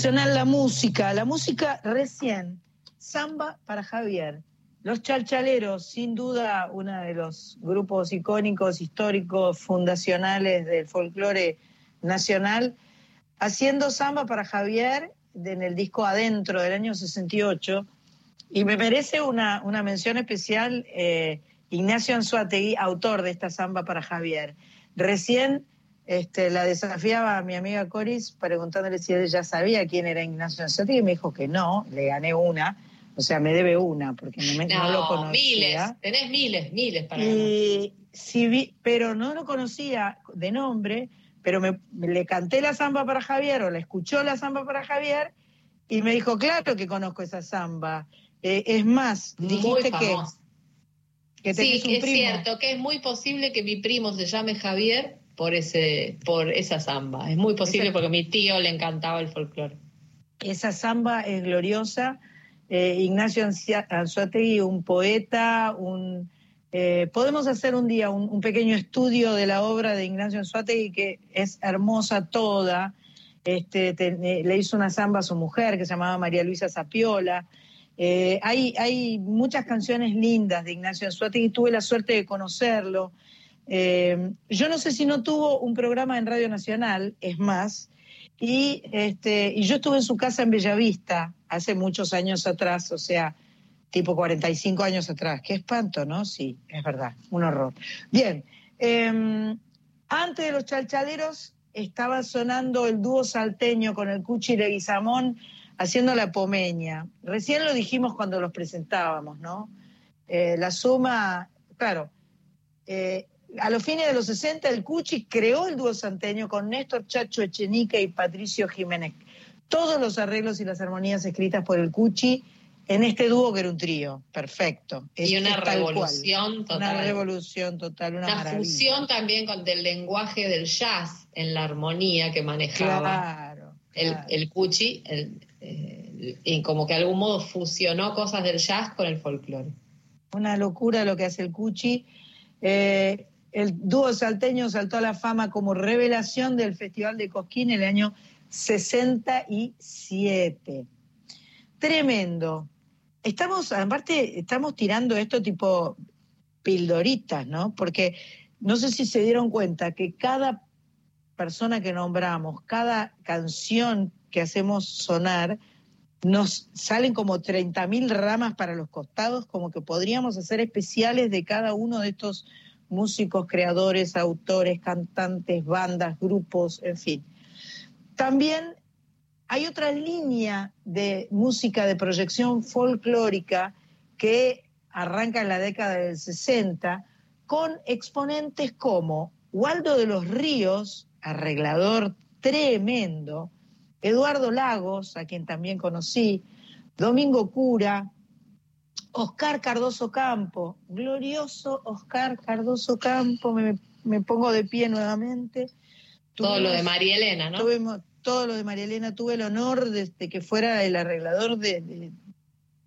[0.03, 2.59] La música, la música recién,
[2.97, 4.43] samba para Javier.
[4.83, 11.59] Los Chalchaleros, sin duda, uno de los grupos icónicos, históricos, fundacionales del folclore
[12.01, 12.77] nacional,
[13.39, 17.87] haciendo samba para Javier en el disco Adentro del año 68.
[18.49, 24.01] Y me merece una, una mención especial eh, Ignacio Anzuategui, autor de esta samba para
[24.01, 24.57] Javier.
[24.97, 25.67] Recién
[26.11, 30.65] este, la desafiaba a mi amiga Coris preguntándole si ella ya sabía quién era Ignacio
[30.65, 32.77] Anzuategui y me dijo que no, le gané una,
[33.15, 35.31] o sea, me debe una porque no, me- no lo No, conocía.
[35.31, 37.23] miles, tenés miles, miles para.
[37.23, 37.93] Y
[38.49, 41.11] vi, pero no lo conocía de nombre,
[41.45, 45.33] pero me, le canté la samba para Javier o la escuchó la samba para Javier
[45.89, 48.09] y me dijo, claro que conozco esa samba.
[48.43, 50.17] Eh, es más, dijiste que,
[51.41, 52.01] que Sí, es primo.
[52.03, 56.81] cierto que es muy posible que mi primo se llame Javier por ese, por esa
[56.81, 57.31] samba.
[57.31, 57.93] Es muy posible Exacto.
[57.95, 59.79] porque a mi tío le encantaba el folclore.
[60.39, 62.21] Esa samba es gloriosa.
[62.69, 63.49] Eh, Ignacio
[63.89, 66.29] Anzuategui, un poeta, un...
[66.73, 70.93] eh, podemos hacer un día un, un pequeño estudio de la obra de Ignacio Anzuategui,
[70.93, 72.93] que es hermosa toda.
[73.43, 76.69] Este, te- eh, le hizo una samba a su mujer, que se llamaba María Luisa
[76.69, 77.47] Sapiola.
[77.97, 83.13] Eh, hay, hay muchas canciones lindas de Ignacio Anzuategui, tuve la suerte de conocerlo.
[83.73, 87.89] Eh, yo no sé si no tuvo un programa en Radio Nacional, es más,
[88.41, 92.99] y, este, y yo estuve en su casa en Bellavista hace muchos años atrás, o
[92.99, 93.37] sea,
[93.91, 95.41] tipo 45 años atrás.
[95.45, 96.25] Qué espanto, ¿no?
[96.25, 97.73] Sí, es verdad, un horror.
[98.11, 98.45] Bien,
[98.81, 99.57] eh,
[100.09, 105.39] antes de los chalchaleros estaba sonando el dúo salteño con el Cuchi Leguizamón
[105.79, 107.07] haciendo la pomeña.
[107.23, 109.71] Recién lo dijimos cuando los presentábamos, ¿no?
[110.27, 112.11] Eh, la suma, claro,
[112.87, 113.29] eh,
[113.59, 117.43] a los fines de los 60 el Cuchi creó el dúo santeño con Néstor Chacho
[117.43, 119.15] Echenique y Patricio Jiménez.
[119.69, 122.45] Todos los arreglos y las armonías escritas por el Cuchi
[122.89, 125.09] en este dúo que era un trío, perfecto.
[125.15, 125.77] Y Es- una cual.
[125.79, 126.77] revolución total.
[126.95, 128.59] Una revolución total, una, Una maravilla.
[128.65, 132.99] fusión también con del lenguaje del jazz en la armonía que manejaba
[133.55, 133.75] Claro.
[133.95, 138.95] el, el Cuchi, el, eh, y como que de algún modo fusionó cosas del jazz
[138.95, 139.71] con el folclore.
[140.33, 142.07] Una locura lo que hace el Cuchi.
[142.61, 147.83] Eh, el dúo salteño saltó a la fama como revelación del Festival de Cosquín en
[147.83, 148.15] el año
[148.49, 150.87] 67.
[151.79, 152.69] Tremendo.
[153.23, 155.97] Estamos, aparte, estamos tirando esto tipo
[156.63, 157.75] pildoritas, ¿no?
[157.75, 158.17] Porque
[158.61, 160.63] no sé si se dieron cuenta que cada
[161.37, 165.59] persona que nombramos, cada canción que hacemos sonar,
[166.23, 171.73] nos salen como 30.000 ramas para los costados, como que podríamos hacer especiales de cada
[171.73, 172.45] uno de estos
[172.91, 177.25] músicos, creadores, autores, cantantes, bandas, grupos, en fin.
[178.17, 178.75] También
[179.49, 183.75] hay otra línea de música de proyección folclórica
[184.17, 187.05] que arranca en la década del 60
[187.47, 193.51] con exponentes como Waldo de los Ríos, arreglador tremendo,
[194.03, 196.45] Eduardo Lagos, a quien también conocí,
[196.97, 198.11] Domingo Cura,
[199.13, 205.67] Oscar Cardoso Campo, glorioso Oscar Cardoso Campo, me, me pongo de pie nuevamente.
[206.35, 207.59] Todo lo de María Elena, ¿no?
[207.59, 211.59] Tuvimos todo lo de María Elena, tuve el honor de, de que fuera el arreglador
[211.59, 212.13] de, de-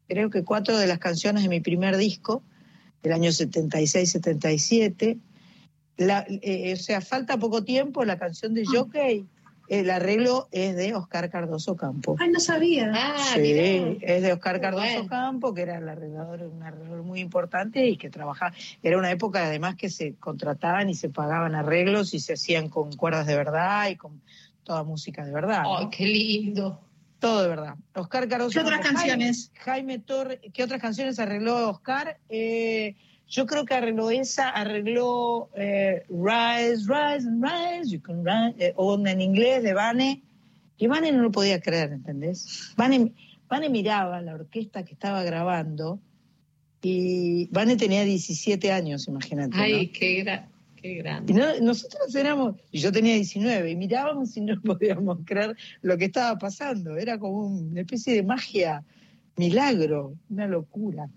[0.07, 2.43] creo que cuatro de las canciones de mi primer disco,
[3.01, 5.19] del año 76-77.
[5.97, 9.26] La- eh, o sea, falta poco tiempo, la canción de Jockey,
[9.80, 12.15] el arreglo es de Oscar Cardoso Campo.
[12.19, 12.91] Ay, no sabía.
[12.93, 13.97] Ah, Sí, mirá.
[14.01, 15.07] es de Oscar Cardoso bueno.
[15.07, 18.53] Campo, que era el arreglador, un arreglador muy importante y que trabajaba.
[18.82, 22.91] Era una época además que se contrataban y se pagaban arreglos y se hacían con
[22.93, 24.21] cuerdas de verdad y con
[24.63, 25.63] toda música de verdad.
[25.63, 25.78] ¿no?
[25.78, 26.80] Ay, qué lindo.
[27.19, 27.76] Todo de verdad.
[27.95, 28.97] Oscar Cardoso ¿Qué otras Campo.
[28.99, 29.51] canciones?
[29.55, 32.17] Jaime, Jaime Torres, ¿qué otras canciones arregló Oscar?
[32.28, 32.95] Eh,
[33.30, 38.74] yo creo que arregló esa, arregló eh, Rise, Rise, and Rise, You Can Rise, eh,
[38.76, 40.21] o una en inglés de Vane,
[40.78, 42.74] y Vane no lo podía creer, ¿entendés?
[42.78, 43.11] Vane,
[43.49, 45.99] Vane miraba la orquesta que estaba grabando
[46.82, 49.55] y Vane tenía 17 años, imagínate.
[49.55, 49.63] ¿no?
[49.63, 51.34] Ay, qué, gra- qué Y grande.
[51.34, 56.05] no- nosotros éramos, y yo tenía 19, y mirábamos y no podíamos creer lo que
[56.05, 56.97] estaba pasando.
[56.97, 58.84] Era como una especie de magia,
[59.38, 61.07] milagro, una locura.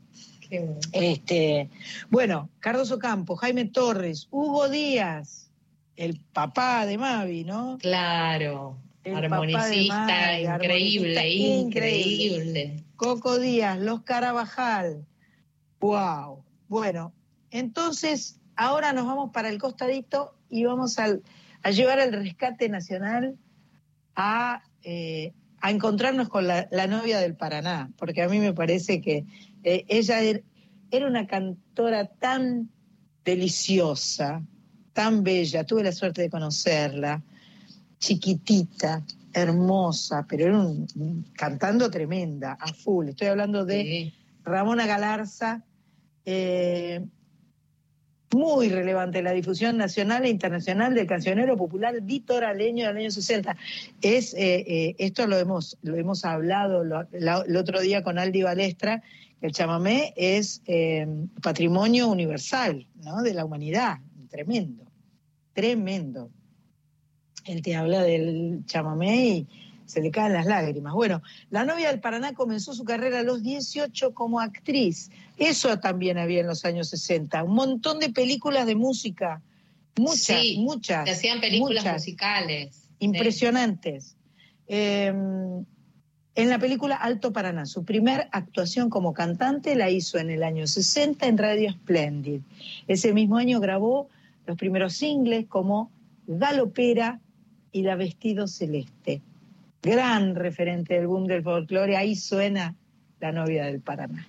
[0.49, 0.81] Qué bueno.
[0.93, 1.71] Este,
[2.11, 5.51] bueno, Cardoso Campo, Jaime Torres, Hugo Díaz,
[5.97, 7.79] el papá de Mavi, ¿no?
[7.79, 8.77] Claro.
[9.05, 11.61] El Armonicista, Mari, increíble, armonicista increíble.
[11.61, 12.85] increíble.
[12.97, 15.07] Coco Díaz, Los Carabajal.
[15.81, 16.43] Wow.
[16.69, 17.13] Bueno,
[17.51, 21.23] entonces ahora nos vamos para el costadito y vamos al-
[21.63, 23.37] a llevar el rescate nacional
[24.17, 29.01] a, eh, a encontrarnos con la, la novia del Paraná, porque a mí me parece
[29.01, 29.25] que
[29.67, 30.45] eh, ella er-
[30.93, 32.71] era una cantora tan
[33.25, 34.41] deliciosa,
[34.93, 37.21] tan bella, tuve la suerte de conocerla,
[37.99, 39.03] chiquitita,
[39.33, 43.09] hermosa, pero era un- un- cantando tremenda, a full.
[43.09, 44.15] Estoy hablando de Sí.
[44.45, 45.65] Ramona Galarza,
[46.25, 47.05] eh,
[48.33, 53.57] muy relevante en la difusión nacional e internacional del cancionero popular vitoraleño del año 60.
[54.03, 58.19] Es, eh, eh, esto lo hemos, lo hemos hablado lo- la- el otro día con
[58.19, 59.03] Aldi Balestra,
[59.41, 61.07] el chamamé es eh,
[61.43, 63.23] patrimonio universal ¿no?
[63.23, 63.99] de la humanidad,
[64.31, 64.85] tremendo,
[65.53, 66.31] tremendo.
[67.45, 69.49] Él te habla del chamamé y
[69.85, 70.95] se le caen las lágrimas.
[70.95, 75.11] Bueno, la novia del Paraná comenzó su carrera a los 18 como actriz.
[75.37, 77.45] Eso también había en los años 60.
[77.45, 79.43] Un montón de películas de música.
[79.97, 81.05] Muchas, Sí, muchas.
[81.05, 82.89] Se hacían películas muchas, musicales.
[82.99, 84.17] Impresionantes.
[84.67, 85.13] Eh,
[86.37, 90.67] en la película Alto Paraná, su primer actuación como cantante la hizo en el año
[90.67, 92.43] 60 en Radio Splendid.
[92.87, 94.09] Ese mismo año grabó
[94.47, 95.91] los primeros singles como
[96.27, 97.21] Galopera
[97.73, 99.23] y La Vestido Celeste.
[99.83, 102.75] Gran referente del boom del folclore, ahí suena
[103.19, 104.29] la novia del Paraná.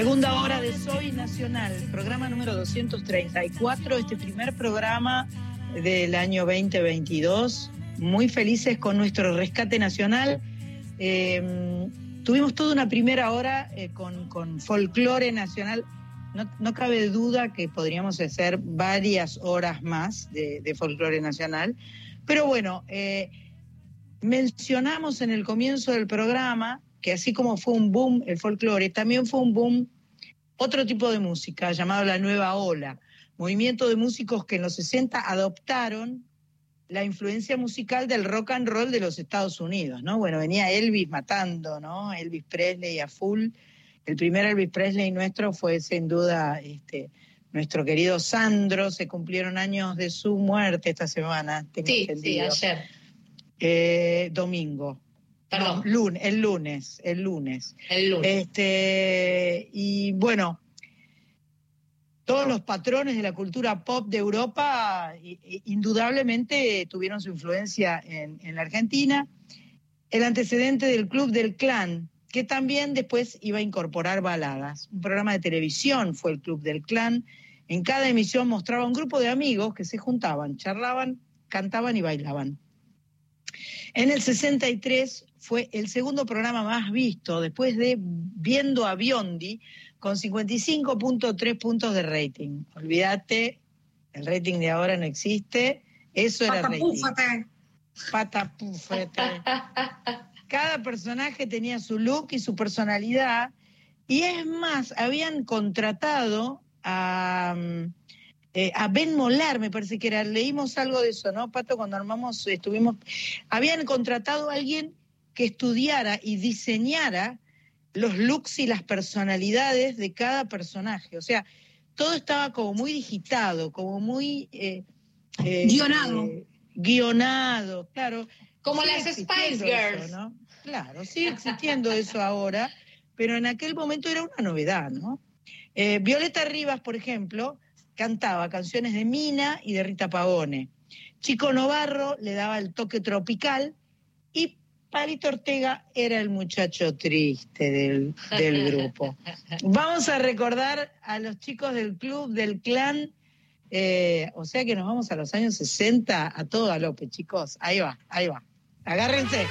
[0.00, 5.28] Segunda hora de Soy Nacional, programa número 234, este primer programa
[5.74, 7.70] del año 2022.
[7.98, 10.40] Muy felices con nuestro rescate nacional.
[10.98, 11.86] Eh,
[12.24, 15.84] tuvimos toda una primera hora eh, con, con folclore nacional.
[16.34, 21.76] No, no cabe duda que podríamos hacer varias horas más de, de folclore nacional.
[22.24, 23.28] Pero bueno, eh,
[24.22, 29.26] mencionamos en el comienzo del programa que así como fue un boom el folclore, también
[29.26, 29.88] fue un boom
[30.56, 32.98] otro tipo de música llamado la nueva ola,
[33.38, 36.24] movimiento de músicos que en los 60 adoptaron
[36.88, 40.18] la influencia musical del rock and roll de los Estados Unidos, ¿no?
[40.18, 42.12] Bueno, venía Elvis matando, ¿no?
[42.12, 43.50] Elvis Presley a full.
[44.06, 47.10] El primer Elvis Presley nuestro fue sin duda este,
[47.52, 52.46] nuestro querido Sandro, se cumplieron años de su muerte esta semana, tengo Sí, sí, entendido.
[52.46, 52.78] ayer.
[53.60, 55.00] Eh, domingo.
[55.50, 55.82] Perdón.
[55.84, 57.76] No, lun- el lunes, el lunes.
[57.90, 58.30] El lunes.
[58.42, 60.60] Este, y bueno,
[62.24, 65.12] todos los patrones de la cultura pop de Europa
[65.64, 69.26] indudablemente tuvieron su influencia en, en la Argentina.
[70.10, 74.88] El antecedente del Club del Clan, que también después iba a incorporar baladas.
[74.92, 77.24] Un programa de televisión fue el Club del Clan.
[77.66, 82.58] En cada emisión mostraba un grupo de amigos que se juntaban, charlaban, cantaban y bailaban.
[83.94, 89.60] En el 63 fue el segundo programa más visto después de Viendo a Biondi
[89.98, 92.64] con 55.3 puntos de rating.
[92.76, 93.58] Olvídate,
[94.12, 95.82] el rating de ahora no existe.
[96.14, 96.94] Eso era rating.
[98.10, 99.42] Patapúfate.
[100.48, 103.50] Cada personaje tenía su look y su personalidad.
[104.06, 107.92] Y es más, habían contratado a, mm,
[108.54, 110.24] eh, a Ben Molar, me parece que era.
[110.24, 111.76] Leímos algo de eso, ¿no, Pato?
[111.76, 112.96] Cuando armamos, estuvimos.
[113.48, 114.94] Habían contratado a alguien
[115.40, 117.38] que estudiara y diseñara
[117.94, 121.16] los looks y las personalidades de cada personaje.
[121.16, 121.46] O sea,
[121.94, 124.50] todo estaba como muy digitado, como muy.
[124.52, 124.84] eh,
[125.42, 126.26] eh, Guionado.
[126.26, 128.28] eh, guionado, claro.
[128.60, 130.10] Como Sigue las Spice eso, Girls.
[130.10, 130.34] ¿no?
[130.62, 132.70] Claro, sigue existiendo eso ahora,
[133.16, 135.22] pero en aquel momento era una novedad, ¿no?
[136.02, 137.58] Violeta Rivas, por ejemplo,
[137.94, 140.68] cantaba canciones de Mina y de Rita Pavone.
[141.20, 143.74] Chico Novarro le daba el toque tropical
[144.34, 144.59] y
[144.90, 149.16] Palito Ortega era el muchacho triste del, del grupo.
[149.62, 153.12] Vamos a recordar a los chicos del club, del clan,
[153.70, 157.56] eh, o sea que nos vamos a los años 60 a todo galope, chicos.
[157.60, 158.42] Ahí va, ahí va.
[158.84, 159.46] Agárrense.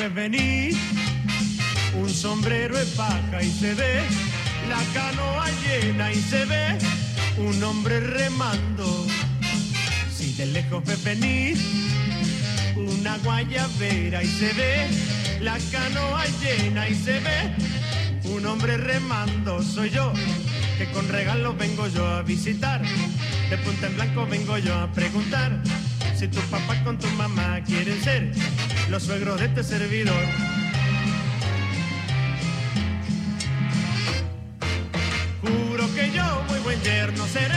[0.00, 0.76] Ves venir
[2.00, 4.00] un sombrero de paja y se ve
[4.68, 6.78] la canoa llena y se ve
[7.36, 9.06] un hombre remando.
[10.10, 11.58] Si de lejos ves venir
[12.76, 14.88] una guayabera y se ve
[15.40, 17.54] la canoa llena y se ve
[18.24, 19.62] un hombre remando.
[19.62, 20.12] Soy yo
[20.78, 22.80] que con regalos vengo yo a visitar.
[23.50, 25.60] De punta en blanco vengo yo a preguntar
[26.16, 28.32] si tu papá con tu mamá quieren ser
[28.90, 30.24] los suegros de este servidor.
[35.40, 37.54] Juro que yo muy buen yerno seré.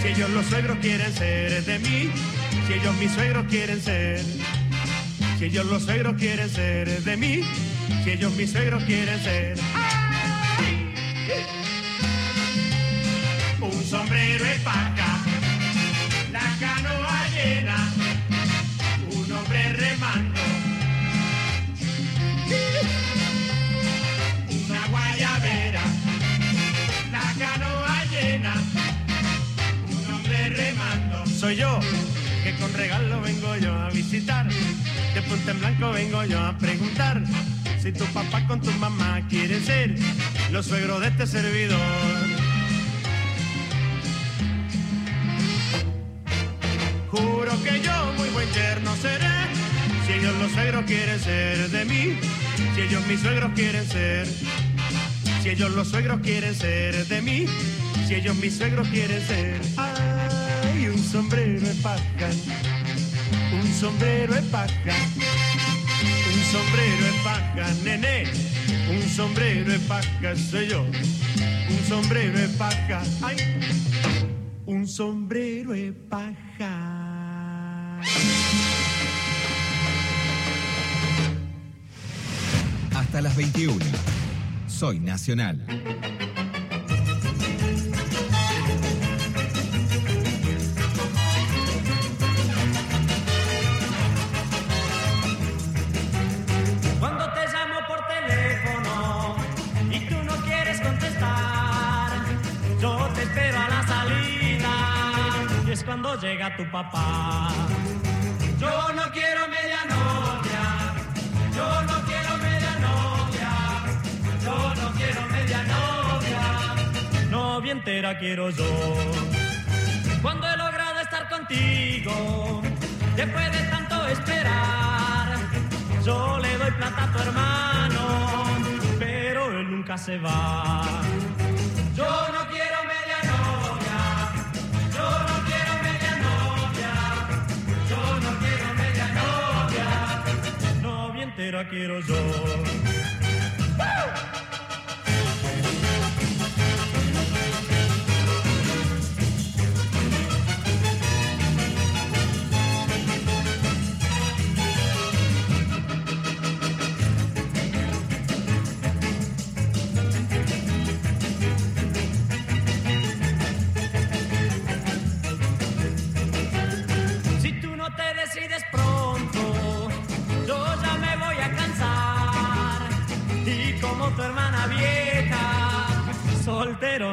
[0.00, 2.10] Si ellos los suegros quieren ser de mí,
[2.66, 4.20] si ellos mis suegros quieren ser.
[5.38, 7.40] Si ellos los suegros quieren ser de mí,
[8.04, 9.73] si ellos mis suegros quieren ser.
[32.74, 34.46] Regalo vengo yo a visitar.
[35.14, 37.22] De punta en blanco vengo yo a preguntar
[37.80, 39.94] si tu papá con tu mamá quieren ser
[40.50, 41.78] los suegros de este servidor.
[47.10, 49.28] Juro que yo muy buen yerno seré.
[50.06, 52.18] Si ellos los suegros quieren ser de mí,
[52.74, 54.26] si ellos mis suegros quieren ser.
[55.42, 57.46] Si ellos los suegros quieren ser de mí,
[58.08, 59.60] si ellos mis suegros quieren ser.
[59.76, 61.74] Ay, un sombrero de
[63.84, 64.96] sombrero de paja,
[66.32, 68.24] un sombrero de paja, nene,
[68.88, 73.36] un sombrero de paja soy yo, un sombrero de paja, ay,
[74.64, 78.00] un sombrero de paja.
[82.96, 83.84] Hasta las 21.
[84.66, 85.62] Soy Nacional.
[106.20, 107.50] Llega tu papá.
[108.58, 110.64] Yo no quiero media novia,
[111.56, 113.50] yo no quiero media novia,
[114.44, 118.94] yo no quiero media novia, novia entera quiero yo.
[120.22, 122.62] Cuando he logrado estar contigo,
[123.16, 125.36] después de tanto esperar,
[126.04, 128.44] yo le doy plata a tu hermano,
[128.98, 130.82] pero él nunca se va.
[131.94, 132.53] Yo no
[141.44, 142.14] entera quiero yo.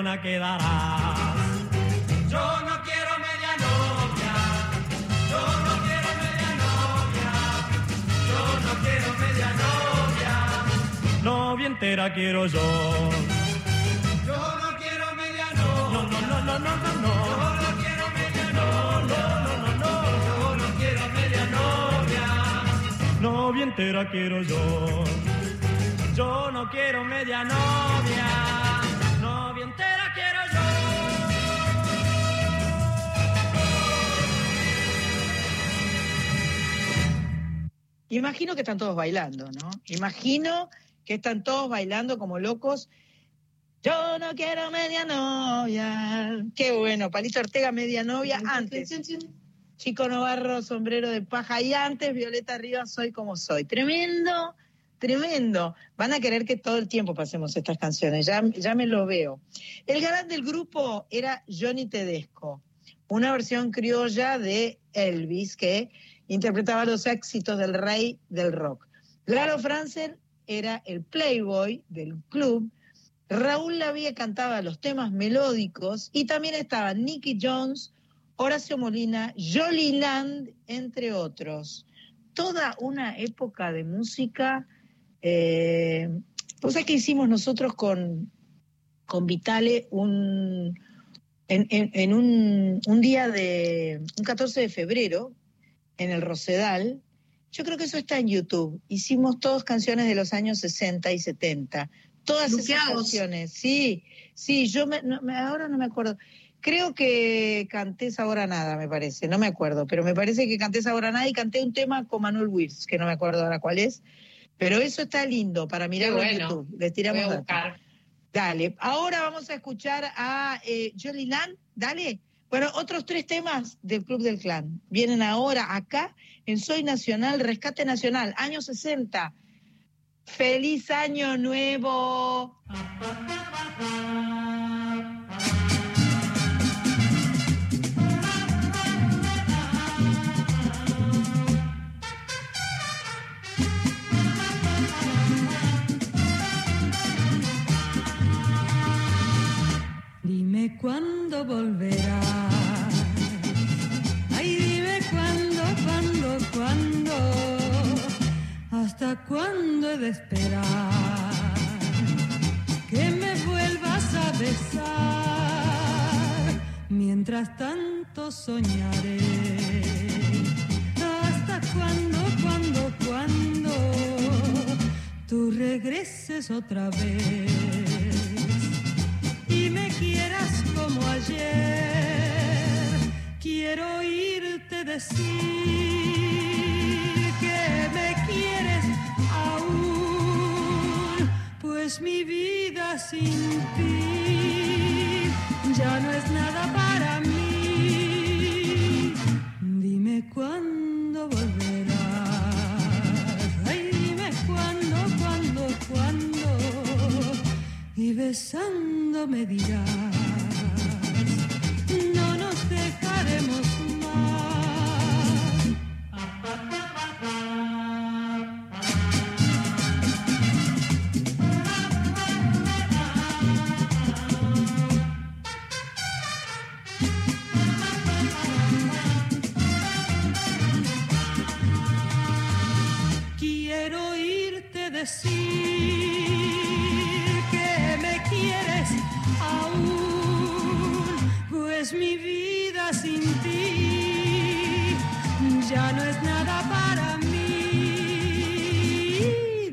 [0.02, 1.36] Quedarás.
[2.30, 4.34] Yo no quiero media novia,
[5.30, 7.32] yo no quiero media novia,
[8.32, 10.34] yo no quiero media novia,
[11.24, 12.68] novia entera quiero yo.
[14.26, 17.14] Yo no quiero media novia, no, no, no, no, no, no.
[17.30, 19.93] Yo no quiero media novia, no, no, no, no,
[20.26, 22.26] yo no quiero media novia,
[23.22, 25.04] novia entera quiero yo.
[26.16, 28.70] Yo no quiero media novia
[38.12, 39.72] Imagino que están todos bailando, ¿no?
[39.86, 40.70] Imagino
[41.05, 42.89] que están todos bailando como locos.
[43.84, 46.45] Yo no quiero media novia.
[46.53, 48.41] Qué bueno, Palito Ortega, media novia.
[48.45, 48.89] Antes,
[49.78, 51.62] Chico Novarro, sombrero de paja.
[51.62, 53.64] Y antes, Violeta Rivas, soy como soy.
[53.64, 54.55] Tremendo,
[54.99, 55.74] tremendo.
[55.95, 59.39] Van a querer que todo el tiempo pasemos estas canciones, ya, ya me lo veo.
[59.88, 62.62] El galán del grupo era Johnny Tedesco,
[63.07, 65.89] una versión criolla de Elvis que
[66.34, 68.88] interpretaba los éxitos del rey del rock.
[69.25, 70.17] Lalo Franzen
[70.47, 72.69] era el playboy del club.
[73.29, 77.93] Raúl Lavie cantaba los temas melódicos y también estaban Nicky Jones,
[78.38, 81.86] Horacio Molina, Jolly Land, entre otros.
[82.34, 84.65] toda una época de música.
[85.21, 86.09] Eh,
[86.61, 88.32] cosa que hicimos nosotros con,
[89.05, 90.73] con Vitale un,
[91.49, 95.34] en, en- en un, un día de, un 14 de febrero,
[96.02, 97.02] en el Rosedal.
[97.52, 98.82] Yo creo que eso está en YouTube.
[98.88, 101.89] Hicimos todas canciones de los años 60 y 70.
[102.24, 102.93] Todas esas Luqueados.
[102.93, 103.52] canciones.
[103.54, 106.18] Sí, sí, yo me, no- me- ahora no me acuerdo.
[106.62, 110.80] Creo que canté Ahora Nada, me parece, no me acuerdo, pero me parece que canté
[110.88, 113.80] Ahora Nada y canté un tema con Manuel Wills, que no me acuerdo ahora cuál
[113.80, 114.04] es.
[114.58, 116.38] Pero eso está lindo para mirarlo en.
[116.39, 116.68] YouTube.
[116.78, 117.39] Les tiramos Voy a data.
[117.66, 117.82] buscar.
[118.32, 122.20] Dale, ahora vamos a escuchar a eh, Jolly Land, dale.
[122.52, 124.82] Bueno, otros tres temas del Club del Clan.
[124.89, 126.14] Vienen ahora acá
[126.45, 129.34] en Soy Nacional, Rescate Nacional, año 60.
[130.26, 132.62] ¡Feliz Año Nuevo!
[150.21, 152.30] Dime cuándo volverás.
[159.12, 161.54] ¿Hasta cuándo he de esperar?
[162.89, 164.88] Que me vuelvas a besar.
[166.88, 169.20] Mientras tanto soñaré.
[170.96, 173.71] ¿Hasta cuándo, cuándo, cuándo?
[175.28, 177.51] Tú regreses otra vez
[179.50, 181.51] y me quieras como ayer.
[183.42, 185.82] Quiero oírte decir
[191.92, 195.30] pues mi vida sin ti
[195.78, 199.13] ya no es nada para mí.
[199.59, 202.55] Dime cuándo volverás.
[203.66, 206.50] Ay, dime cuándo, cuándo, cuándo
[207.97, 210.16] y besándome dirás,
[212.16, 213.71] no nos dejaremos
[235.01, 235.32] decir
[237.53, 238.89] que me quieres
[239.39, 241.03] aún,
[241.49, 244.95] pues mi vida sin ti
[245.67, 247.47] ya no es nada para mí.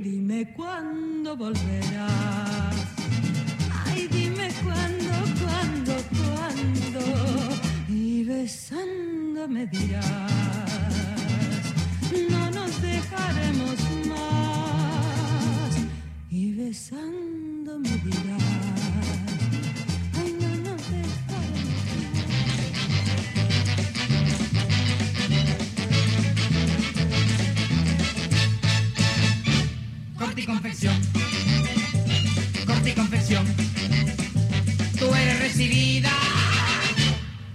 [0.09, 2.76] Dime cuándo volverás.
[3.84, 7.02] Ay, dime cuándo, cuándo, cuándo.
[7.88, 10.38] Y besándome dirás
[12.30, 13.88] no nos dejaremos
[16.69, 18.43] y besándome dirás
[20.19, 20.77] ay no
[30.19, 30.95] Corte y confección.
[32.66, 33.47] Corte y confección.
[34.99, 36.11] Tú eres recibida.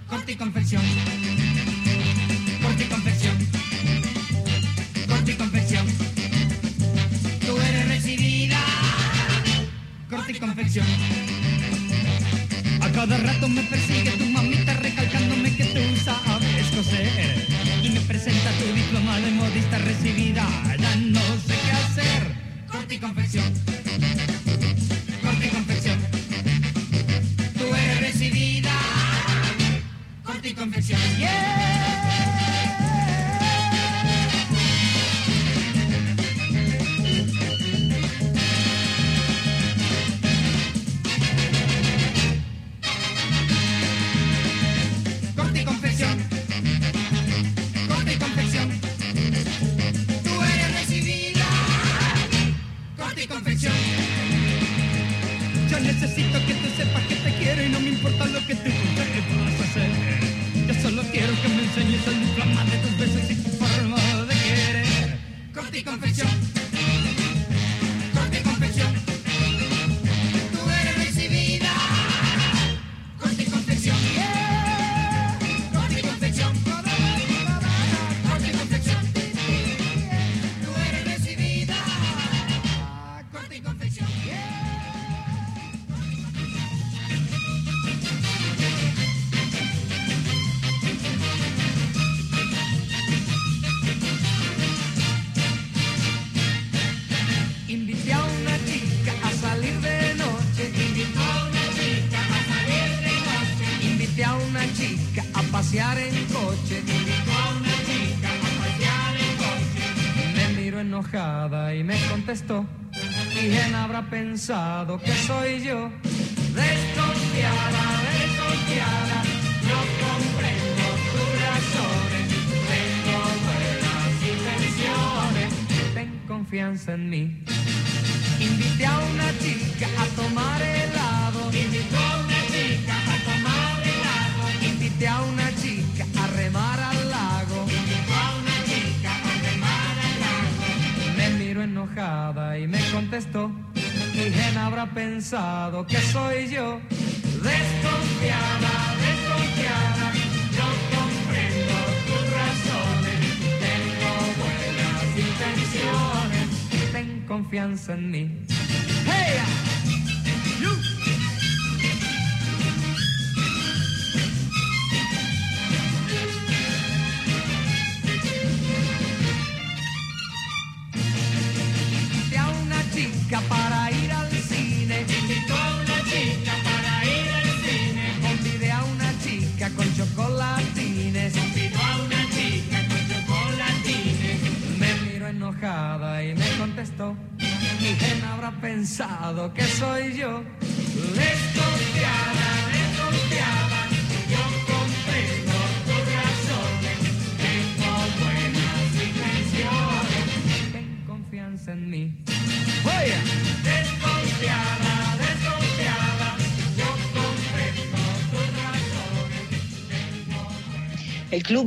[0.10, 0.81] Corte y confección.
[10.81, 10.85] A
[12.91, 17.47] cada rato me persigue tu mamita recalcándome que tú sabes coser.
[17.83, 20.47] Y me presenta tu diploma de modista recibida.
[20.79, 22.23] Ya no sé qué hacer.
[22.71, 23.72] Corte y confección.
[158.02, 158.32] me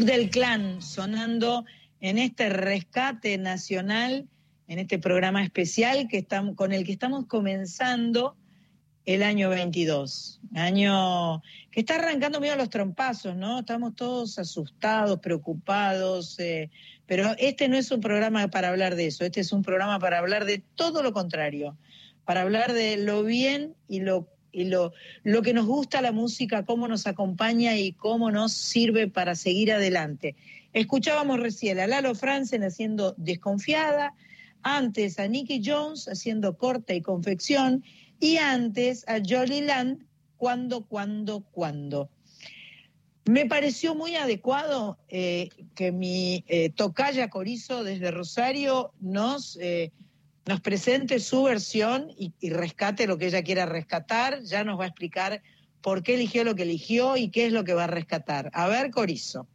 [0.06, 1.64] del Clan sonando
[2.00, 4.28] en este rescate nacional,
[4.68, 8.36] en este programa especial que estamos, con el que estamos comenzando
[9.04, 10.40] el año 22.
[10.54, 11.42] Año
[11.72, 13.60] que está arrancando medio a los trompazos, ¿no?
[13.60, 16.70] Estamos todos asustados, preocupados, eh,
[17.06, 20.18] pero este no es un programa para hablar de eso, este es un programa para
[20.18, 21.76] hablar de todo lo contrario,
[22.24, 26.64] para hablar de lo bien y lo y lo, lo que nos gusta la música,
[26.64, 30.34] cómo nos acompaña y cómo nos sirve para seguir adelante.
[30.72, 34.14] Escuchábamos recién a Lalo Franzen haciendo Desconfiada,
[34.62, 37.84] antes a Nicky Jones haciendo Corta y Confección
[38.18, 40.06] y antes a Jolly Land,
[40.38, 42.08] Cuando, Cuando, Cuando.
[43.26, 49.92] Me pareció muy adecuado eh, que mi eh, tocaya Corizo desde Rosario nos, eh,
[50.46, 54.42] nos presente su versión y, rescate lo que ella quiera rescatar.
[54.44, 55.42] Ya nos va a explicar
[55.82, 58.50] por qué eligió lo que eligió y qué es lo que va a rescatar.
[58.54, 59.48] A ver, Corizo.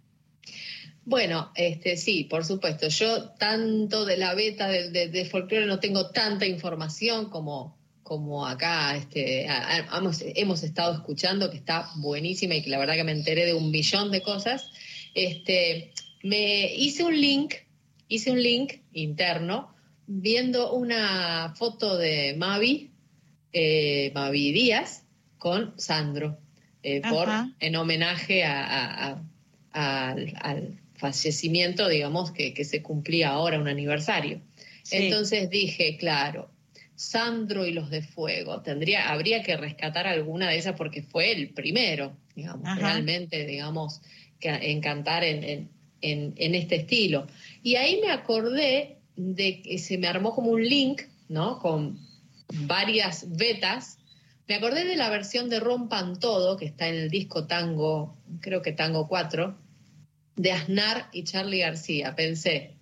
[1.06, 2.90] Bueno, este, sí, por supuesto.
[2.90, 8.46] Yo tanto de la beta de, de, de folclore no tengo tanta información como, como
[8.46, 9.48] acá este,
[9.96, 13.54] hemos, hemos estado escuchando, que está buenísima y que la verdad que me enteré de
[13.54, 14.70] un billón de cosas.
[15.16, 17.56] Este, me hice un link,
[18.10, 19.74] hice un link interno
[20.20, 22.92] viendo una foto de Mavi,
[23.54, 25.04] eh, Mavi Díaz,
[25.38, 26.38] con Sandro,
[26.84, 27.30] eh, por,
[27.60, 29.24] en homenaje a- a-
[29.74, 34.42] a- al, al fallecimiento, digamos, que, que se cumplía ahora un aniversario.
[34.84, 34.98] Sí.
[34.98, 36.50] Entonces dije, claro,
[36.96, 41.50] Sandro y los de Fuego, tendría, habría que rescatar alguna de esas porque fue el
[41.50, 42.80] primero, digamos, Ajá.
[42.80, 44.02] realmente, digamos,
[44.40, 45.70] que, en cantar en, en-
[46.02, 47.28] en- en este estilo.
[47.64, 51.60] Y ahí me acordé de que se me armó como un link, ¿no?
[51.60, 52.00] Con
[52.68, 53.98] varias betas.
[54.48, 58.62] Me acordé de la versión de Rompan Todo, que está en el disco Tango, creo
[58.62, 59.58] que Tango 4,
[60.36, 62.16] de Aznar y Charlie García.
[62.16, 62.76] Pensé,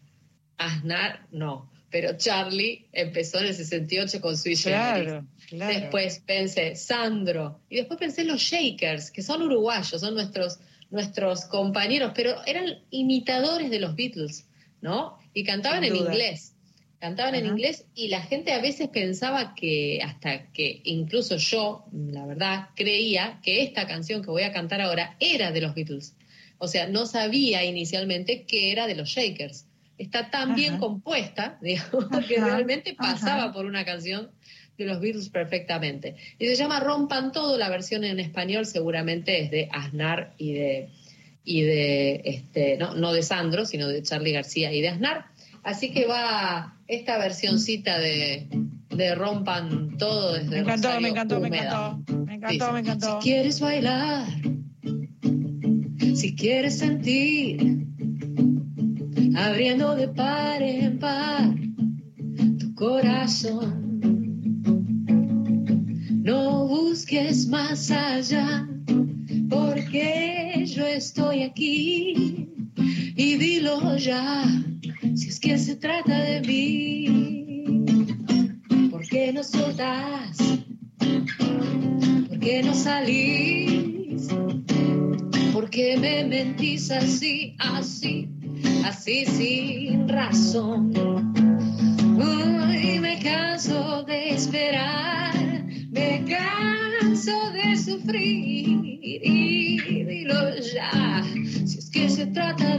[0.57, 4.63] Aznar no, pero Charlie empezó en el 68 con Generis.
[4.63, 5.79] Claro, claro.
[5.79, 12.13] Después pensé Sandro y después pensé los Shakers, que son uruguayos, son nuestros nuestros compañeros,
[12.15, 14.47] pero eran imitadores de los Beatles,
[14.81, 15.18] ¿no?
[15.33, 16.55] Y cantaban en inglés.
[16.99, 22.25] Cantaban en inglés y la gente a veces pensaba que, hasta que incluso yo, la
[22.25, 26.15] verdad, creía que esta canción que voy a cantar ahora era de los Beatles.
[26.57, 29.65] O sea, no sabía inicialmente que era de los Shakers.
[29.97, 34.31] Está tan bien compuesta, digamos, que realmente pasaba por una canción
[34.77, 36.15] de los Beatles perfectamente.
[36.37, 40.89] Y se llama Rompan Todo, la versión en español seguramente es de Aznar y de,
[41.43, 45.25] y de este, no, no de Sandro, sino de Charlie García y de Aznar.
[45.63, 48.47] Así que va esta versioncita de,
[48.89, 52.13] de Rompan Todo desde Me encantó, Rosario me encantó, me encantó.
[52.25, 53.21] Me encantó, Dice, me encantó.
[53.21, 54.27] Si quieres bailar,
[56.15, 57.87] si quieres sentir,
[59.35, 61.55] abriendo de par en par
[62.59, 63.79] tu corazón.
[66.23, 68.68] No busques más allá,
[69.49, 72.47] porque yo estoy aquí
[73.15, 74.43] y dilo ya.
[75.15, 77.83] Si es que se trata de mí,
[78.91, 80.37] ¿por qué no soltás?
[82.27, 84.27] ¿Por qué no salís?
[85.53, 88.29] ¿Por qué me mentís así, así,
[88.85, 90.93] así sin razón?
[92.17, 98.58] Uy, me canso de esperar, me canso de sufrir
[100.73, 101.23] ya,
[101.65, 102.78] si es que se trata de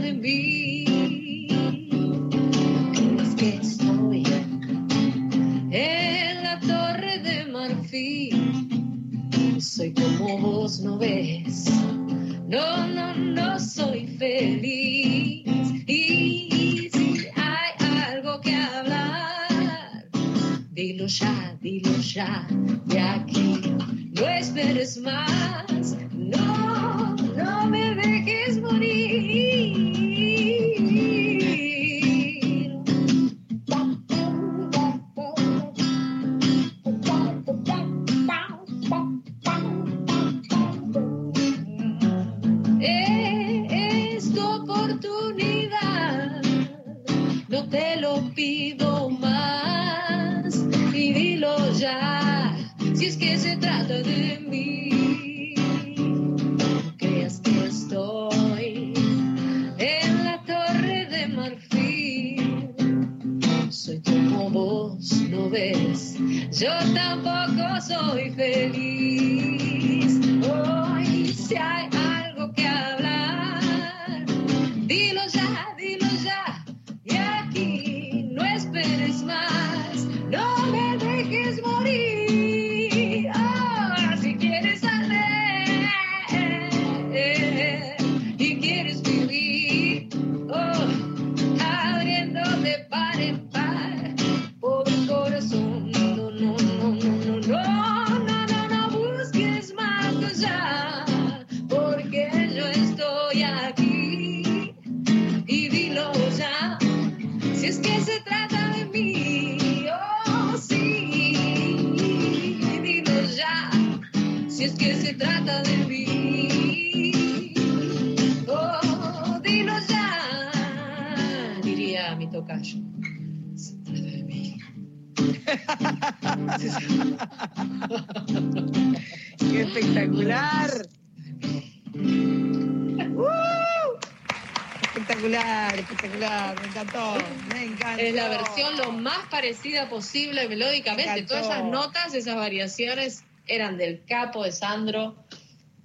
[140.99, 141.27] encantó.
[141.27, 145.15] Todas esas notas, esas variaciones eran del capo de Sandro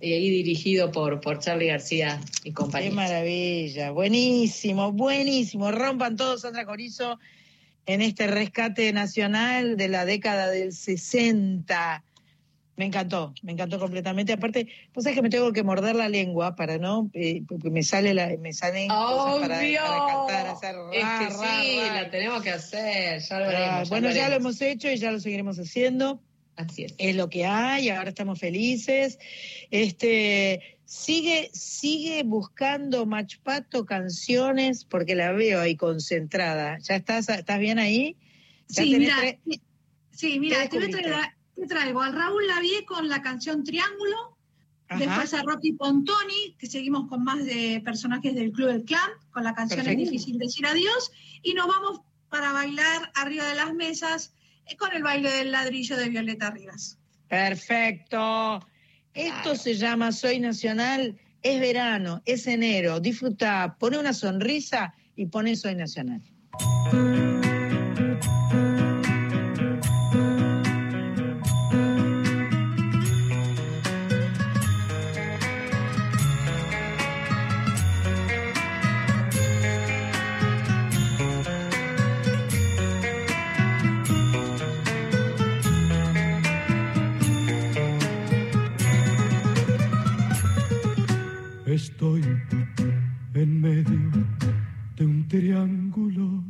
[0.00, 2.90] y ahí dirigido por, por Charlie García y Qué compañía.
[2.90, 5.72] maravilla, buenísimo, buenísimo.
[5.72, 7.18] Rompan todos, Sandra Corizo,
[7.86, 12.04] en este rescate nacional de la década del 60.
[12.76, 14.34] Me encantó, me encantó completamente.
[14.34, 17.82] Aparte, vos sabés que me tengo que morder la lengua para no, eh, porque me
[17.82, 19.58] sale la, me salen cosas para,
[20.06, 22.02] cantar, hacer Es que ra, sí, ra.
[22.02, 23.88] la tenemos que hacer, ya lo Ah, haremos.
[23.88, 26.22] bueno, ya lo hemos hecho y ya lo seguiremos haciendo.
[26.56, 26.94] Así es.
[26.98, 29.18] Es lo que hay, ahora estamos felices.
[29.70, 36.78] Este, sigue, sigue buscando Machpato canciones, porque la veo ahí concentrada.
[36.80, 38.16] ¿Ya estás, estás bien ahí?
[38.68, 39.16] ¿Ya Sí, mira,
[40.12, 41.10] sí, mira, ¿Qué te, voy a descubriste?
[41.10, 44.36] traer- te traigo al Raúl Lavie con la canción Triángulo,
[44.88, 45.00] Ajá.
[45.00, 49.42] después a Rocky Pontoni, que seguimos con más de personajes del Club del Clan, con
[49.42, 50.02] la canción Perfecto.
[50.02, 51.10] Es difícil decir adiós,
[51.42, 54.34] y nos vamos para bailar arriba de las mesas
[54.66, 56.98] eh, con el baile del ladrillo de Violeta Rivas.
[57.28, 58.60] Perfecto.
[59.14, 65.56] Esto se llama Soy Nacional, es verano, es enero, disfruta, pone una sonrisa y pone
[65.56, 66.22] Soy Nacional.
[91.76, 92.24] Estoy
[93.34, 94.00] en medio
[94.96, 96.42] de un triángulo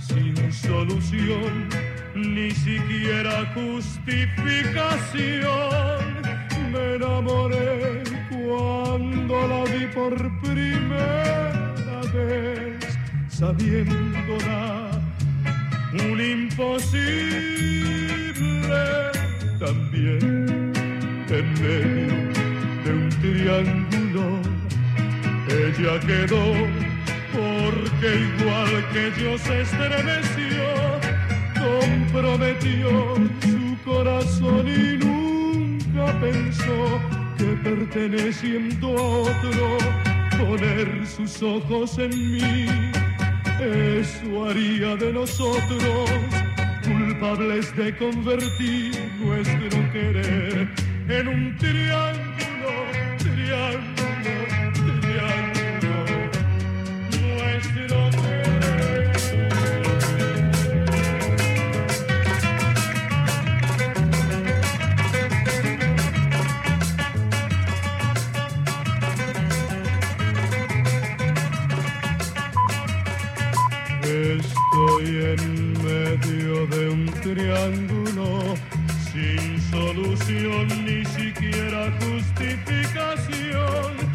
[0.00, 1.68] sin solución,
[2.16, 6.22] ni siquiera justificación.
[6.72, 15.00] Me enamoré cuando la vi por primera vez, sabiéndola
[16.10, 16.82] un imposible
[19.60, 20.72] también
[21.30, 22.18] en medio
[22.84, 24.07] de un triángulo.
[25.68, 26.44] Ella quedó
[27.32, 30.64] por porque igual que yo se estremeció,
[31.60, 37.00] comprometió su corazón y nunca pensó
[37.36, 39.78] que perteneciendo a otro,
[40.38, 42.66] poner sus ojos en mí,
[43.60, 46.10] eso haría de nosotros
[46.82, 50.68] culpables de convertir nuestro querer
[51.08, 52.27] en un triángulo,
[79.12, 84.07] sin solución ni siquiera justificación.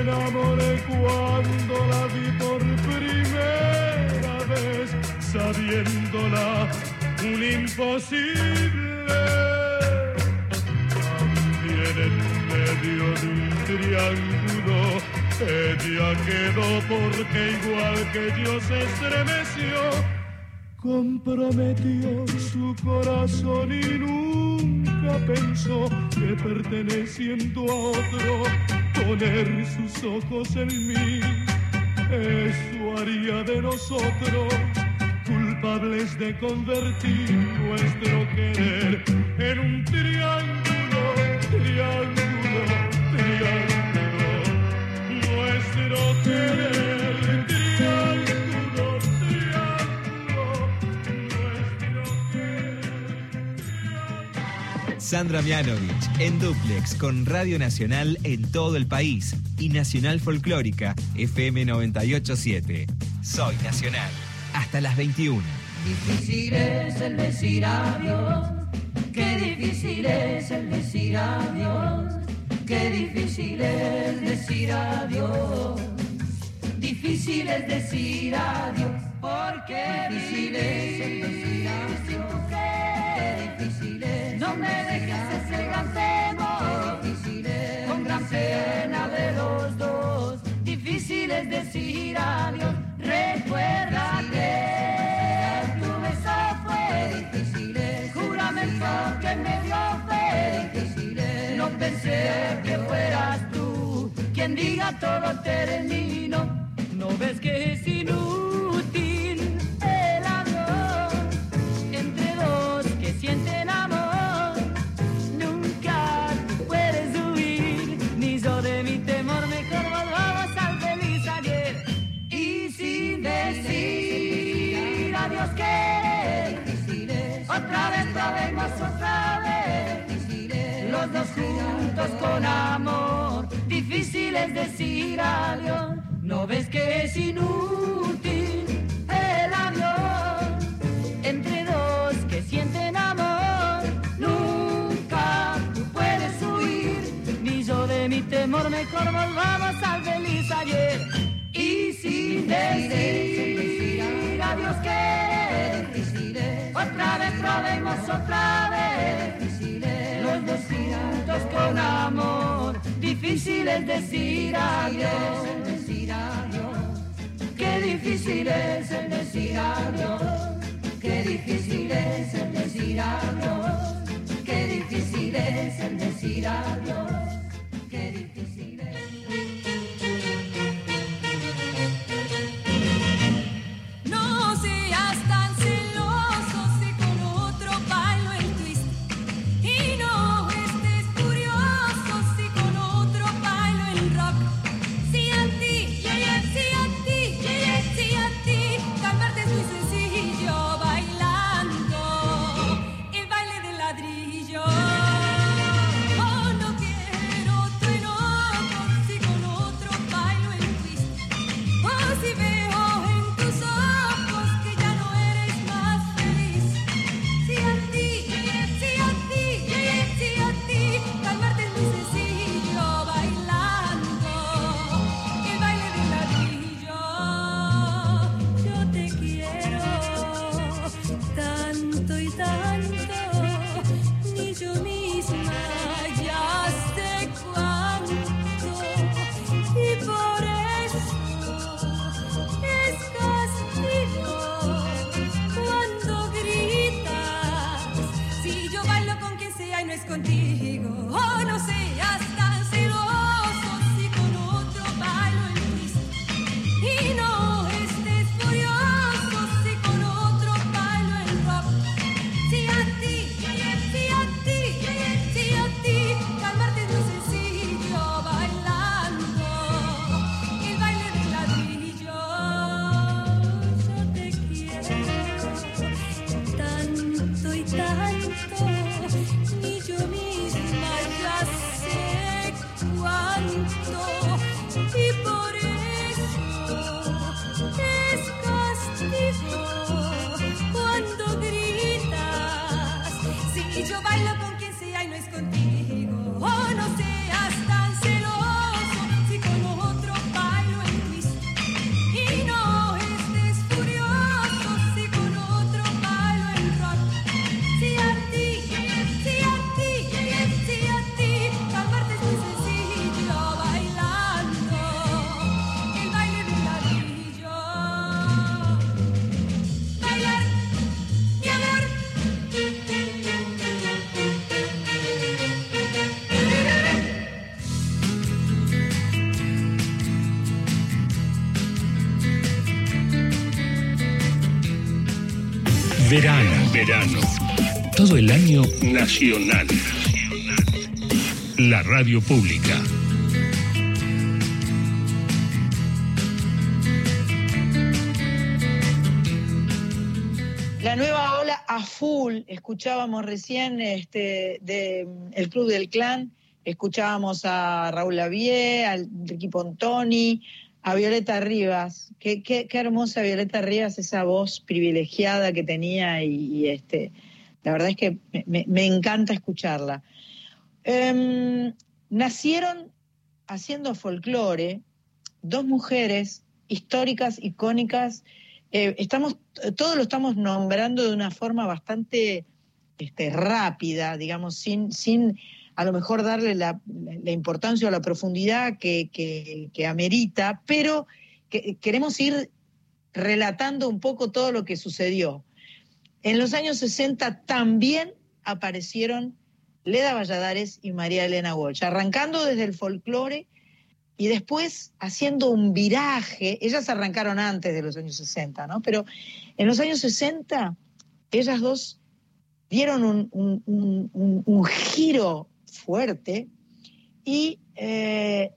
[0.00, 4.88] Enamoré cuando la vi por primera vez,
[5.20, 6.68] sabiéndola
[7.22, 8.96] un imposible.
[10.88, 12.16] También en
[12.48, 14.78] medio de un triángulo,
[15.40, 20.20] ella quedó porque igual que yo se estremeció
[20.82, 28.42] comprometió su corazón y nunca pensó que perteneciendo a otro,
[29.04, 31.20] poner sus ojos en mí,
[32.10, 34.54] eso haría de nosotros
[35.26, 39.04] culpables de convertir nuestro querer
[39.38, 41.14] en un triángulo,
[41.50, 42.62] triángulo,
[43.12, 44.30] triángulo,
[45.08, 47.19] nuestro querer,
[55.10, 61.64] Sandra Mianovich en Duplex con Radio Nacional en todo el país y Nacional Folclórica FM
[61.64, 62.86] 987.
[63.20, 64.08] Soy Nacional.
[64.54, 65.42] Hasta las 21.
[65.84, 68.50] Difícil es el decir adiós,
[69.12, 72.14] qué difícil es el decir adiós,
[72.68, 75.80] qué difícil es decir adiós.
[76.78, 82.79] Difícil es decir adiós, porque difícil es el decir adiós,
[84.60, 87.00] me dejes ese gran temor,
[87.88, 90.40] con gran pena de los dos.
[90.64, 94.50] Difícil es decir adiós, recuerda que
[95.80, 96.84] tu beso fue
[97.20, 97.76] difícil,
[98.14, 98.86] juramento
[99.22, 106.38] que me dio fe, difícil, no pensé que fueras tú quien diga todo termino.
[106.96, 108.39] No ves que es inútil
[134.40, 135.96] difícil es decir adiós.
[136.22, 140.64] No ves que es inútil el adiós
[141.22, 143.82] entre dos que sienten amor.
[144.18, 151.00] Nunca tú puedes huir, ni yo de mi temor, mejor volvamos al feliz ayer.
[151.52, 155.00] Y sin decir adiós que
[156.74, 159.00] otra vez probemos otra vez.
[160.22, 162.80] Los dos juntos con amor,
[163.30, 165.46] difícil es decir adiós.
[167.56, 170.22] Qué difícil es el decir adiós.
[171.00, 173.94] Qué difícil es el decir adiós.
[174.44, 177.10] Qué difícil es el decir adiós.
[177.88, 179.09] Qué difícil es.
[337.94, 339.66] Todo el año nacional.
[341.58, 342.74] La radio pública.
[350.82, 356.32] La nueva ola a full, escuchábamos recién este, de el Club del Clan,
[356.64, 360.42] escuchábamos a Raúl Lavie, al Ricky Pontoni,
[360.82, 362.12] a Violeta Rivas.
[362.18, 367.12] Qué, qué, qué hermosa Violeta Rivas, esa voz privilegiada que tenía y, este,
[367.62, 370.02] la verdad es que me, encanta escucharla.
[370.84, 371.74] Em,
[372.08, 372.90] nacieron
[373.46, 374.80] haciendo folclore
[375.42, 378.24] dos mujeres históricas, icónicas.
[378.72, 379.36] Eh, estamos,
[379.78, 382.46] lo estamos nombrando de una forma bastante
[382.98, 385.38] este, rápida, digamos, sin, sin
[385.80, 386.78] a lo mejor darle la,
[387.24, 391.06] importancia o la profundidad que, amerita, pero
[391.48, 392.50] que- queremos ir
[393.14, 395.42] relatando un poco todo lo que sucedió.
[396.22, 398.12] En los años 60 también
[398.44, 399.38] aparecieron
[399.84, 403.46] Leda Valladares y María Elena Walsh, arrancando desde el folclore
[404.18, 406.58] y después haciendo un viraje.
[406.60, 408.82] Ellas arrancaron antes de los años 60, ¿no?
[408.82, 409.06] Pero
[409.56, 410.76] en los años 60,
[411.30, 412.00] ellas dos
[412.68, 415.48] dieron un giro
[415.80, 416.48] fuerte
[417.24, 418.52] y eh,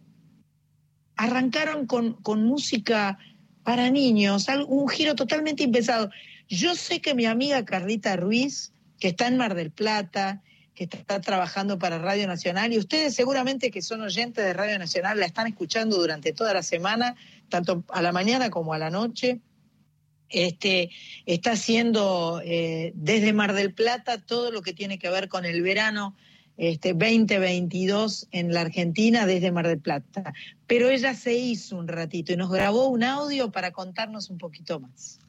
[1.15, 3.17] arrancaron con, con música
[3.63, 6.09] para niños, un giro totalmente impensado.
[6.47, 10.41] Yo sé que mi amiga Carlita Ruiz, que está en Mar del Plata,
[10.75, 15.19] que está trabajando para Radio Nacional, y ustedes seguramente que son oyentes de Radio Nacional,
[15.19, 17.15] la están escuchando durante toda la semana,
[17.49, 19.39] tanto a la mañana como a la noche.
[20.29, 20.89] Este,
[21.27, 25.61] está haciendo eh, desde Mar del Plata todo lo que tiene que ver con el
[25.61, 26.15] verano
[26.57, 30.33] este, 2022 en la Argentina desde Mar del Plata.
[30.67, 34.79] Pero ella se hizo un ratito y nos grabó un audio para contarnos un poquito
[34.79, 35.19] más.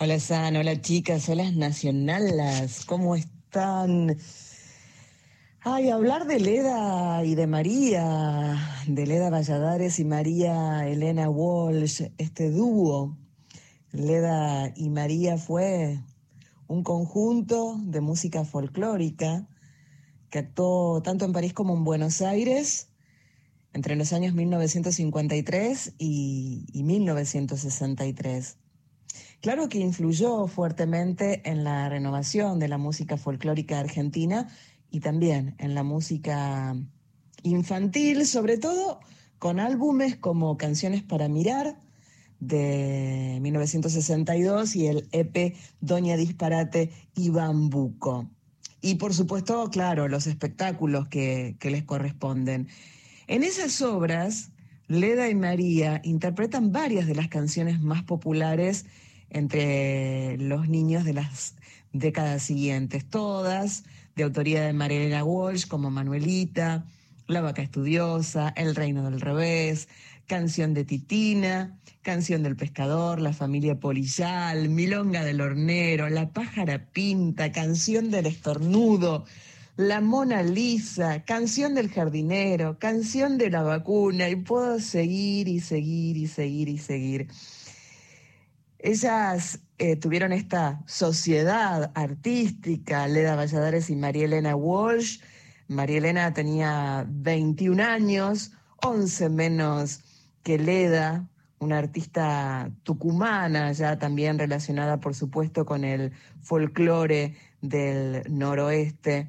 [0.00, 4.16] Hola San, hola chicas, hola nacionalas, ¿cómo están?
[5.60, 8.56] Ay, hablar de Leda y de María,
[8.86, 13.18] de Leda Valladares y María Elena Walsh, este dúo,
[13.90, 15.98] Leda y María fue
[16.68, 19.48] un conjunto de música folclórica
[20.30, 22.88] que actuó tanto en París como en Buenos Aires
[23.72, 28.56] entre los años 1953 y, y 1963.
[29.40, 34.48] Claro que influyó fuertemente en la renovación de la música folclórica argentina
[34.90, 36.76] y también en la música
[37.42, 39.00] infantil, sobre todo
[39.38, 41.78] con álbumes como Canciones para Mirar
[42.40, 48.28] de 1962 y el EP Doña Disparate y Bambuco.
[48.80, 52.68] Y por supuesto, claro, los espectáculos que, que les corresponden.
[53.26, 54.50] En esas obras,
[54.86, 58.86] Leda y María interpretan varias de las canciones más populares
[59.30, 61.54] entre los niños de las
[61.92, 63.84] décadas siguientes, todas
[64.16, 66.84] de autoría de Marilena Walsh, como Manuelita,
[67.26, 69.88] La vaca estudiosa, El reino del revés,
[70.28, 77.50] Canción de Titina, Canción del pescador, La familia polillal, Milonga del hornero, La pájara pinta,
[77.50, 79.24] Canción del estornudo,
[79.76, 86.18] La Mona Lisa, Canción del jardinero, Canción de la vacuna, y puedo seguir y seguir
[86.18, 87.28] y seguir y seguir.
[88.78, 95.20] Ellas eh, tuvieron esta sociedad artística, Leda Valladares y María Elena Walsh.
[95.68, 98.52] María Elena tenía 21 años,
[98.82, 100.02] 11 menos
[100.48, 109.28] que Leda, una artista tucumana, ya también relacionada, por supuesto, con el folclore del noroeste.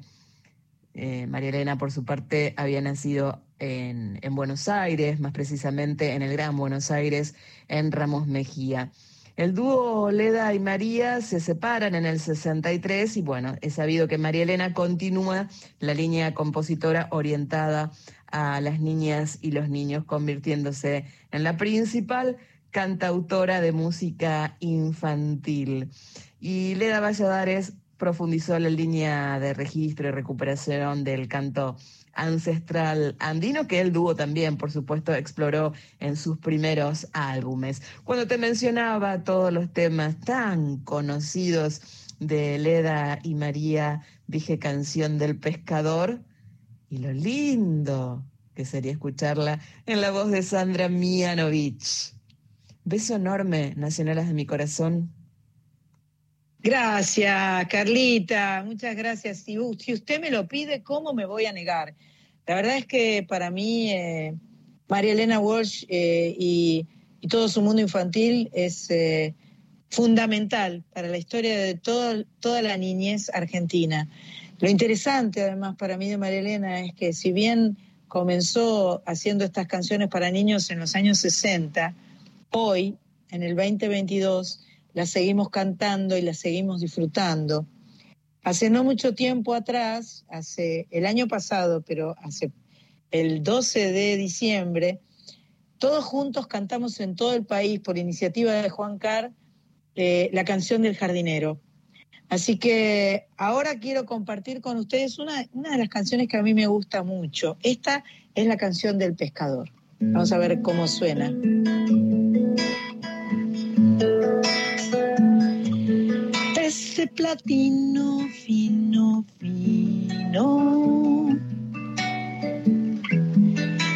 [0.94, 6.22] Eh, María Elena, por su parte, había nacido en, en Buenos Aires, más precisamente en
[6.22, 7.34] el Gran Buenos Aires,
[7.68, 8.90] en Ramos Mejía.
[9.40, 14.18] El dúo Leda y María se separan en el 63 y bueno, es sabido que
[14.18, 15.48] María Elena continúa
[15.78, 17.90] la línea compositora orientada
[18.30, 22.36] a las niñas y los niños, convirtiéndose en la principal
[22.70, 25.90] cantautora de música infantil.
[26.40, 31.76] Y Leda Valladares profundizó la línea de registro y recuperación del canto
[32.14, 37.82] ancestral andino que el dúo también, por supuesto, exploró en sus primeros álbumes.
[38.04, 41.82] Cuando te mencionaba todos los temas tan conocidos
[42.18, 46.20] de Leda y María, dije canción del pescador
[46.90, 52.12] y lo lindo que sería escucharla en la voz de Sandra Mianovich.
[52.84, 55.12] Beso enorme, nacionales de mi corazón.
[56.58, 59.38] Gracias, Carlita, muchas gracias.
[59.38, 61.94] Si, si usted me lo pide, ¿cómo me voy a negar?
[62.46, 64.34] La verdad es que para mí, eh,
[64.88, 66.86] María Elena Walsh eh, y,
[67.28, 69.34] todo su mundo infantil es eh,
[69.90, 74.08] fundamental para la historia de toda la niñez argentina.
[74.60, 77.78] Lo interesante, además, para mí de María Elena es que si bien
[78.08, 81.94] comenzó haciendo estas canciones para niños en los años 60,
[82.50, 82.98] hoy,
[83.30, 84.60] en el 2022,
[84.92, 87.66] las seguimos cantando y las seguimos disfrutando.
[88.42, 92.52] Hace no mucho tiempo atrás, hace el año pasado, pero hace
[93.10, 95.00] el 12 de diciembre,
[95.78, 99.32] todos juntos cantamos en todo el país, por iniciativa de Juan Carr,
[99.94, 101.58] eh, la canción del jardinero.
[102.30, 106.54] Así que ahora quiero compartir con ustedes una, una de las canciones que a mí
[106.54, 107.56] me gusta mucho.
[107.62, 108.04] Esta
[108.36, 109.68] es la canción del pescador.
[109.98, 111.30] Vamos a ver cómo suena.
[116.56, 121.26] Ese platino fino, fino.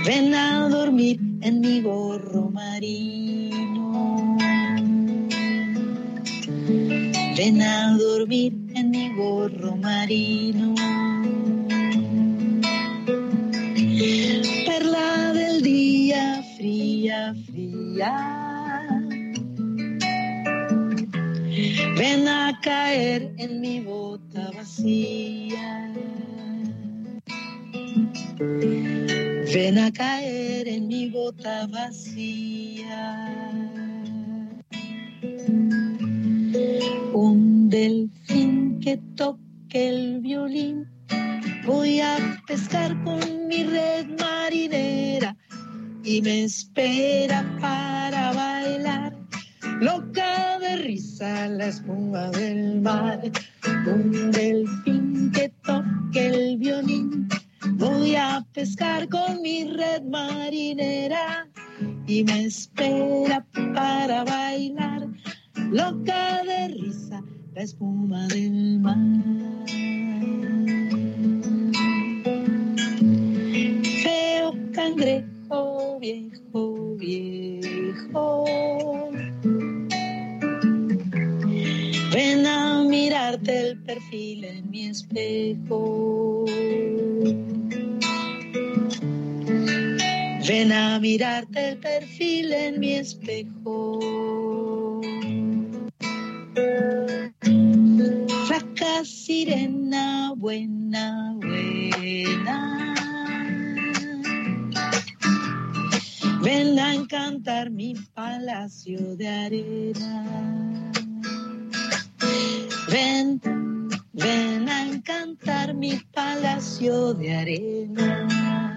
[0.04, 3.83] Ven a dormir en mi gorro marino.
[7.36, 10.72] Ven a dormir en mi gorro marino.
[14.64, 18.86] Perla del día fría, fría.
[21.98, 25.92] Ven a caer en mi bota vacía.
[29.52, 33.34] Ven a caer en mi bota vacía.
[37.74, 40.86] Delfín que toque el violín.
[41.66, 45.36] Voy a pescar con mi red marinera
[46.04, 49.16] y me espera para bailar.
[49.80, 53.20] Loca de risa la espuma del mar,
[53.88, 57.28] un delfín que toque el violín.
[57.72, 61.48] Voy a pescar con mi red marinera
[62.06, 63.44] y me espera
[63.74, 65.08] para bailar.
[65.72, 67.20] Loca de risa
[67.54, 68.96] la espuma del mar.
[74.02, 78.44] Feo cangrejo viejo, viejo.
[82.12, 86.44] Ven a mirarte el perfil en mi espejo.
[90.46, 94.00] Ven a mirarte el perfil en mi espejo.
[98.46, 102.94] Flaca sirena, buena, buena.
[106.40, 110.92] Ven a encantar mi palacio de arena.
[112.88, 113.40] Ven,
[114.12, 118.76] ven a encantar mi palacio de arena.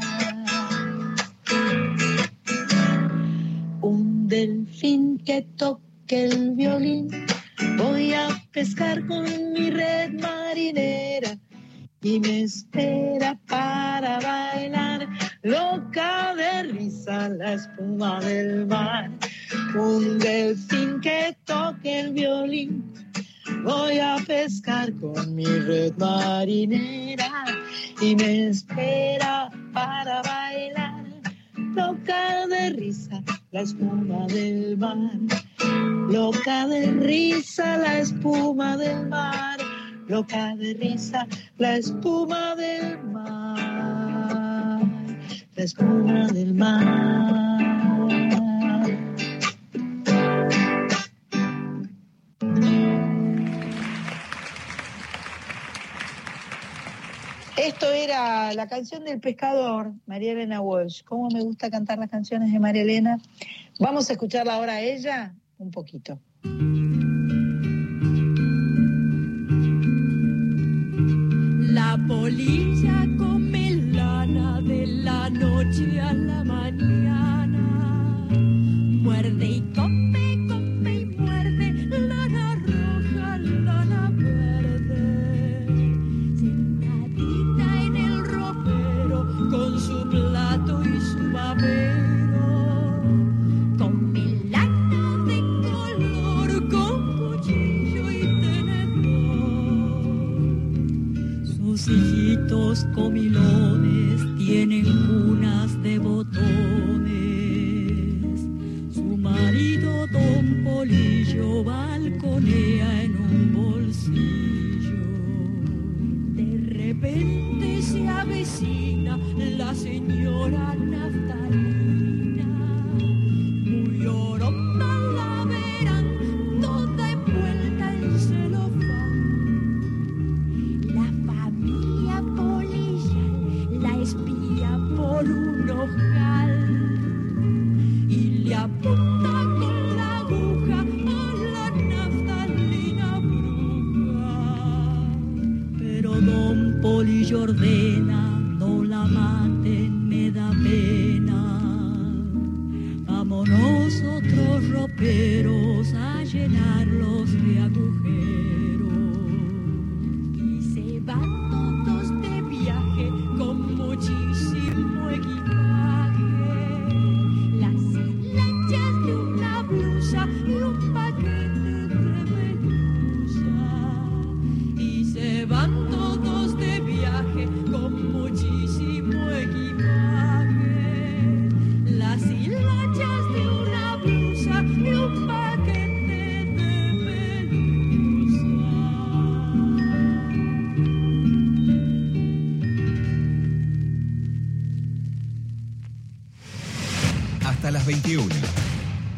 [3.82, 7.10] Un delfín que toque el violín.
[7.78, 11.38] Voy a pescar con mi red marinera
[12.02, 15.08] y me espera para bailar.
[15.42, 19.10] Loca de risa la espuma del mar.
[19.76, 22.94] Un delfín que toque el violín.
[23.64, 27.32] Voy a pescar con mi red marinera
[28.02, 31.06] y me espera para bailar.
[31.76, 33.24] Loca de risa
[33.58, 34.98] la espuma del mar.
[36.12, 39.58] Loca de risa, la espuma del mar.
[40.08, 41.28] Loca de risa,
[41.58, 43.58] la espuma del mar.
[45.56, 48.47] La espuma del mar.
[57.58, 61.04] Esto era la canción del pescador, María Elena Walsh.
[61.04, 63.20] ¿Cómo me gusta cantar las canciones de María Elena?
[63.80, 66.20] Vamos a escucharla ahora a ella un poquito.
[71.74, 77.27] La polilla come lana de la noche a la mañana.
[102.98, 106.42] comilones tienen cunas de botones.
[108.92, 115.04] Su marido, don Polillo, balconea en un bolsillo.
[116.42, 119.20] De repente se avecina
[119.58, 120.76] la señora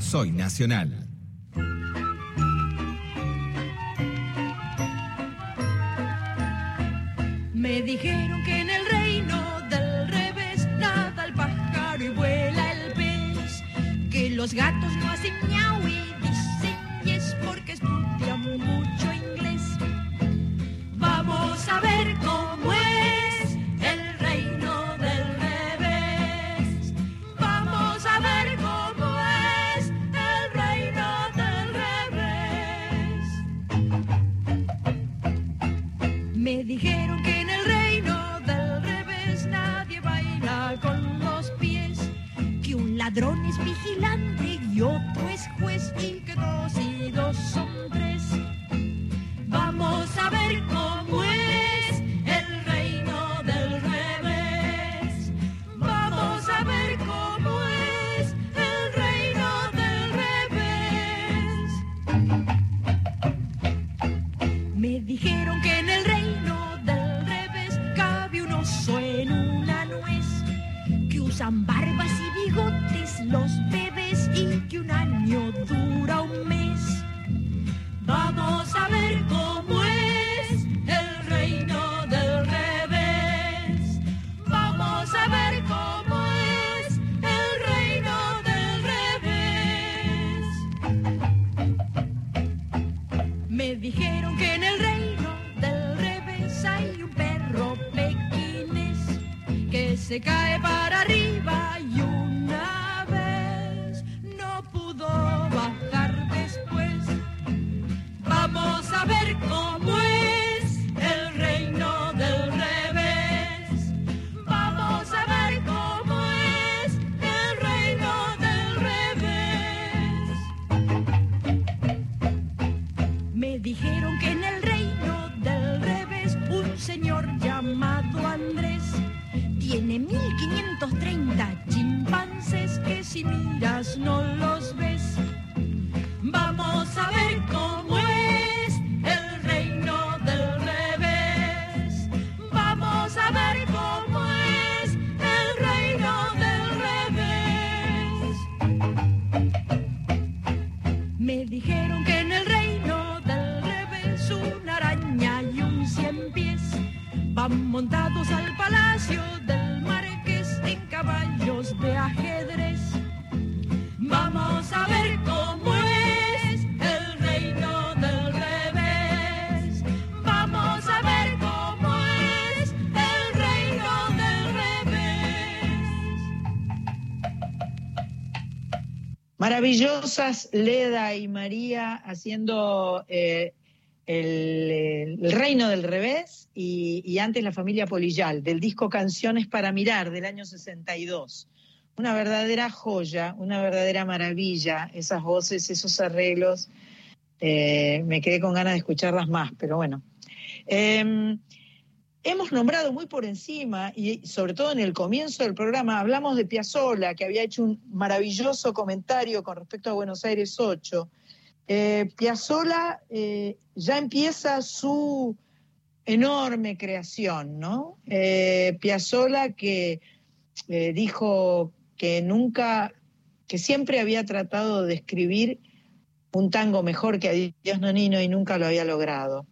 [0.09, 0.98] Soy Nacional.
[143.09, 144.23] saber cómo
[144.83, 146.13] es el reino
[146.43, 148.35] del revés.
[151.17, 156.61] Me dijeron que en el reino del revés una araña y un cien pies
[157.33, 162.79] van montados al palacio del marqués en caballos de ajedrez.
[163.97, 165.48] Vamos a ver cómo
[179.39, 183.53] Maravillosas Leda y María haciendo eh,
[184.05, 190.11] el, el Reino del Revés y, antes la familia Polillal, del disco Canciones para Mirar
[190.11, 191.47] del año 62.
[191.95, 196.69] Una verdadera joya, una verdadera maravilla, esas voces, esos arreglos.
[197.39, 200.01] Eh, me quedé con ganas de escucharlas más, pero bueno.
[200.67, 201.37] Eh,
[202.23, 206.45] hemos nombrado muy por encima, y sobre todo en el comienzo del programa, hablamos de
[206.45, 211.09] Piazzolla, que había hecho un maravilloso comentario con respecto a Buenos Aires 8.
[211.67, 215.37] Eh, Piazzolla eh, ya empieza su
[216.05, 217.97] enorme creación, ¿no?
[218.07, 220.01] Eh, Piazzolla que
[220.67, 222.93] dijo que nunca,
[223.47, 225.59] que siempre había tratado de escribir
[226.33, 229.47] un tango mejor que Adiós Nonino y nunca lo había logrado.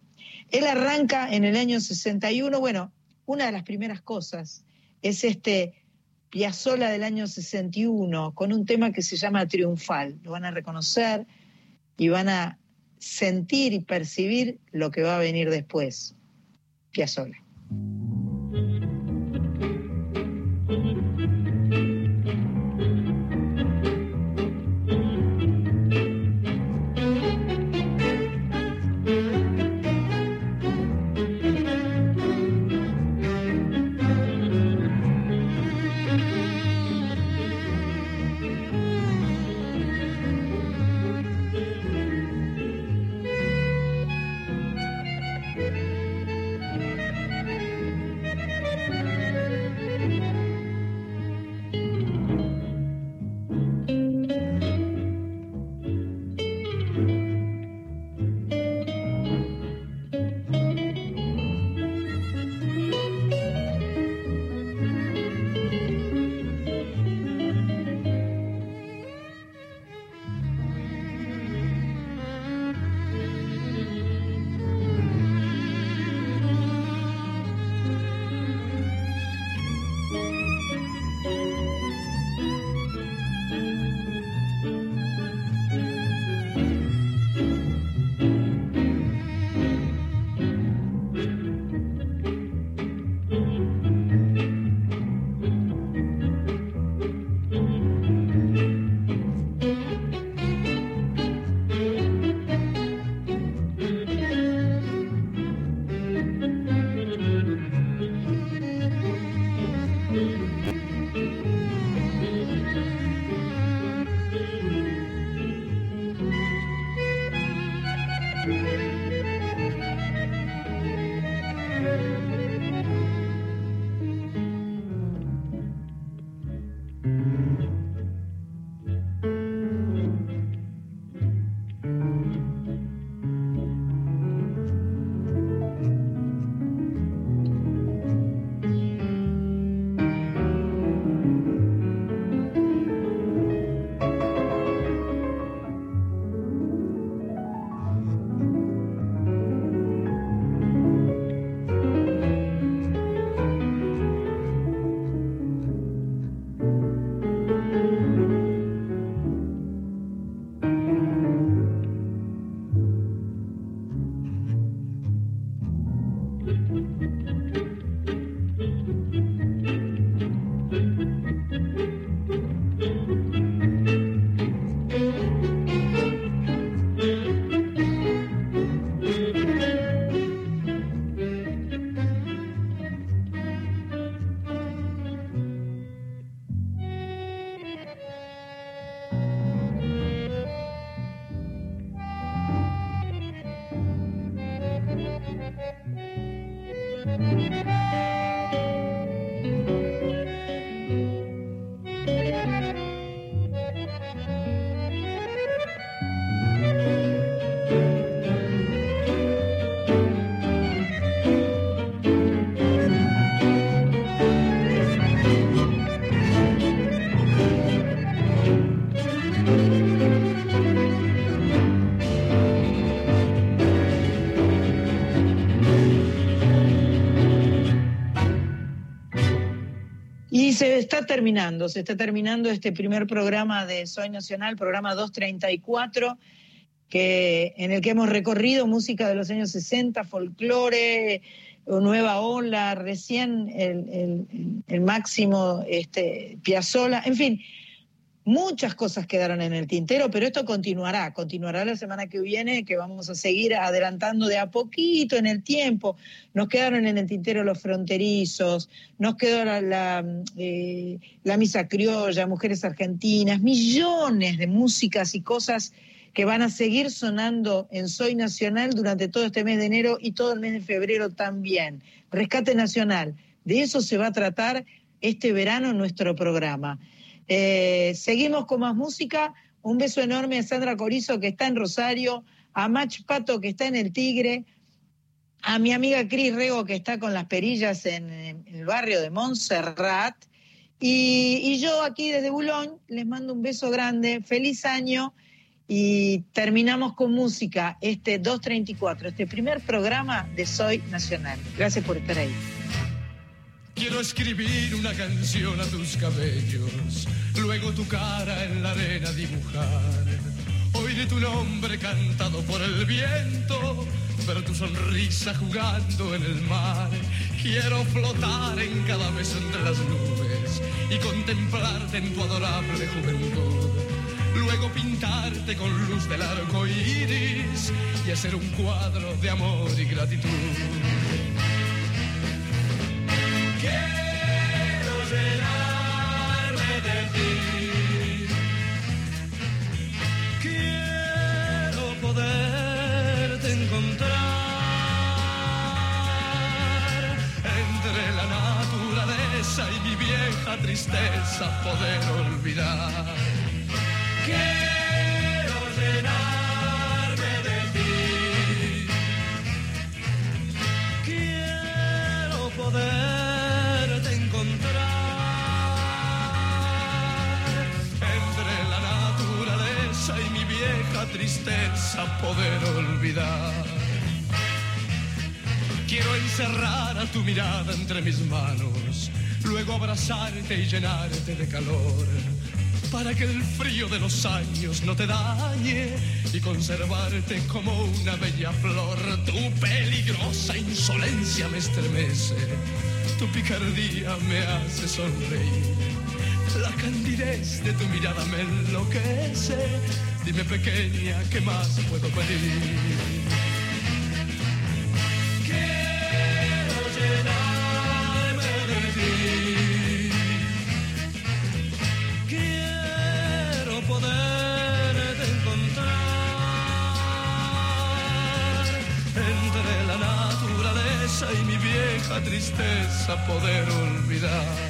[0.50, 2.92] Él arranca en el año 61, bueno,
[3.26, 4.64] una de las primeras cosas
[5.02, 5.74] es este
[6.30, 10.18] Piazzolla del año 61 con un tema que se llama Triunfal.
[10.22, 11.26] Lo van a reconocer
[11.96, 12.58] y van a
[12.98, 16.14] sentir y percibir lo que va a venir después.
[16.90, 17.42] Piazzolla.
[230.58, 236.18] Se está terminando, se está terminando este primer programa de Soy Nacional, programa 234,
[236.88, 241.22] que, en el que hemos recorrido música de los años 60, folclore,
[241.66, 244.26] nueva ola, recién el, el-
[244.66, 247.40] el máximo este, Piazzolla, en fin,
[248.28, 252.76] Muchas cosas quedaron en el tintero, pero esto continuará, continuará la semana que viene, que
[252.76, 255.96] vamos a seguir adelantando de a poquito en el tiempo.
[256.34, 258.68] Nos quedaron en el tintero los fronterizos,
[258.98, 260.04] nos quedó la, la,
[260.36, 265.72] eh, la misa criolla, mujeres argentinas, millones de músicas y cosas
[266.12, 270.12] que van a seguir sonando en Soy Nacional durante todo este mes de enero y
[270.12, 271.82] todo el mes de febrero también.
[272.12, 273.14] Rescate Nacional,
[273.46, 274.66] de eso se va a tratar
[275.00, 276.78] este verano nuestro programa.
[277.28, 279.34] Eh, seguimos con más música.
[279.62, 282.24] Un beso enorme a Sandra Corizo, que está en Rosario,
[282.54, 284.44] a Mach Pato, que está en El Tigre,
[285.42, 290.16] a mi amiga Cris Rego, que está con las perillas en, el barrio de Montserrat.
[290.80, 295.12] Y, y yo aquí desde Bulón les mando un beso grande, feliz año
[295.68, 301.38] y terminamos con música este 234, este primer programa de Soy Nacional.
[301.56, 302.32] Gracias por estar ahí.
[303.78, 307.06] Quiero escribir una canción a tus cabellos,
[307.36, 310.04] luego tu cara en la arena dibujar.
[310.72, 313.86] Oiré tu nombre cantado por el viento,
[314.26, 316.90] ver tu sonrisa jugando en el mar.
[317.40, 320.60] Quiero flotar en cada beso entre las nubes
[320.90, 323.70] y contemplarte en tu adorable juventud.
[324.34, 327.72] Luego pintarte con luz del arco iris
[328.06, 330.28] y hacer un cuadro de amor y gratitud.
[349.66, 353.14] Y mi vieja tristeza poder olvidar.
[354.24, 354.67] Quiero
[371.44, 373.64] tristeza poder olvidar.
[375.86, 379.10] Quiero encerrar a tu mirada entre mis manos,
[379.44, 382.06] luego abrazarte y llenarte de calor,
[382.92, 385.96] para que el frío de los años no te dañe
[386.32, 388.98] y conservarte como una bella flor.
[389.24, 392.36] Tu peligrosa insolencia me estremece,
[393.18, 395.74] tu picardía me hace sonreír.
[396.60, 400.07] La candidez de tu mirada me enloquece.
[400.28, 402.38] Dime pequeña, ¿qué más puedo pedir?
[405.46, 409.12] Quiero llenarme de ti.
[412.28, 415.96] Quiero poderte encontrar
[419.16, 424.67] entre la naturaleza y mi vieja tristeza poder olvidar.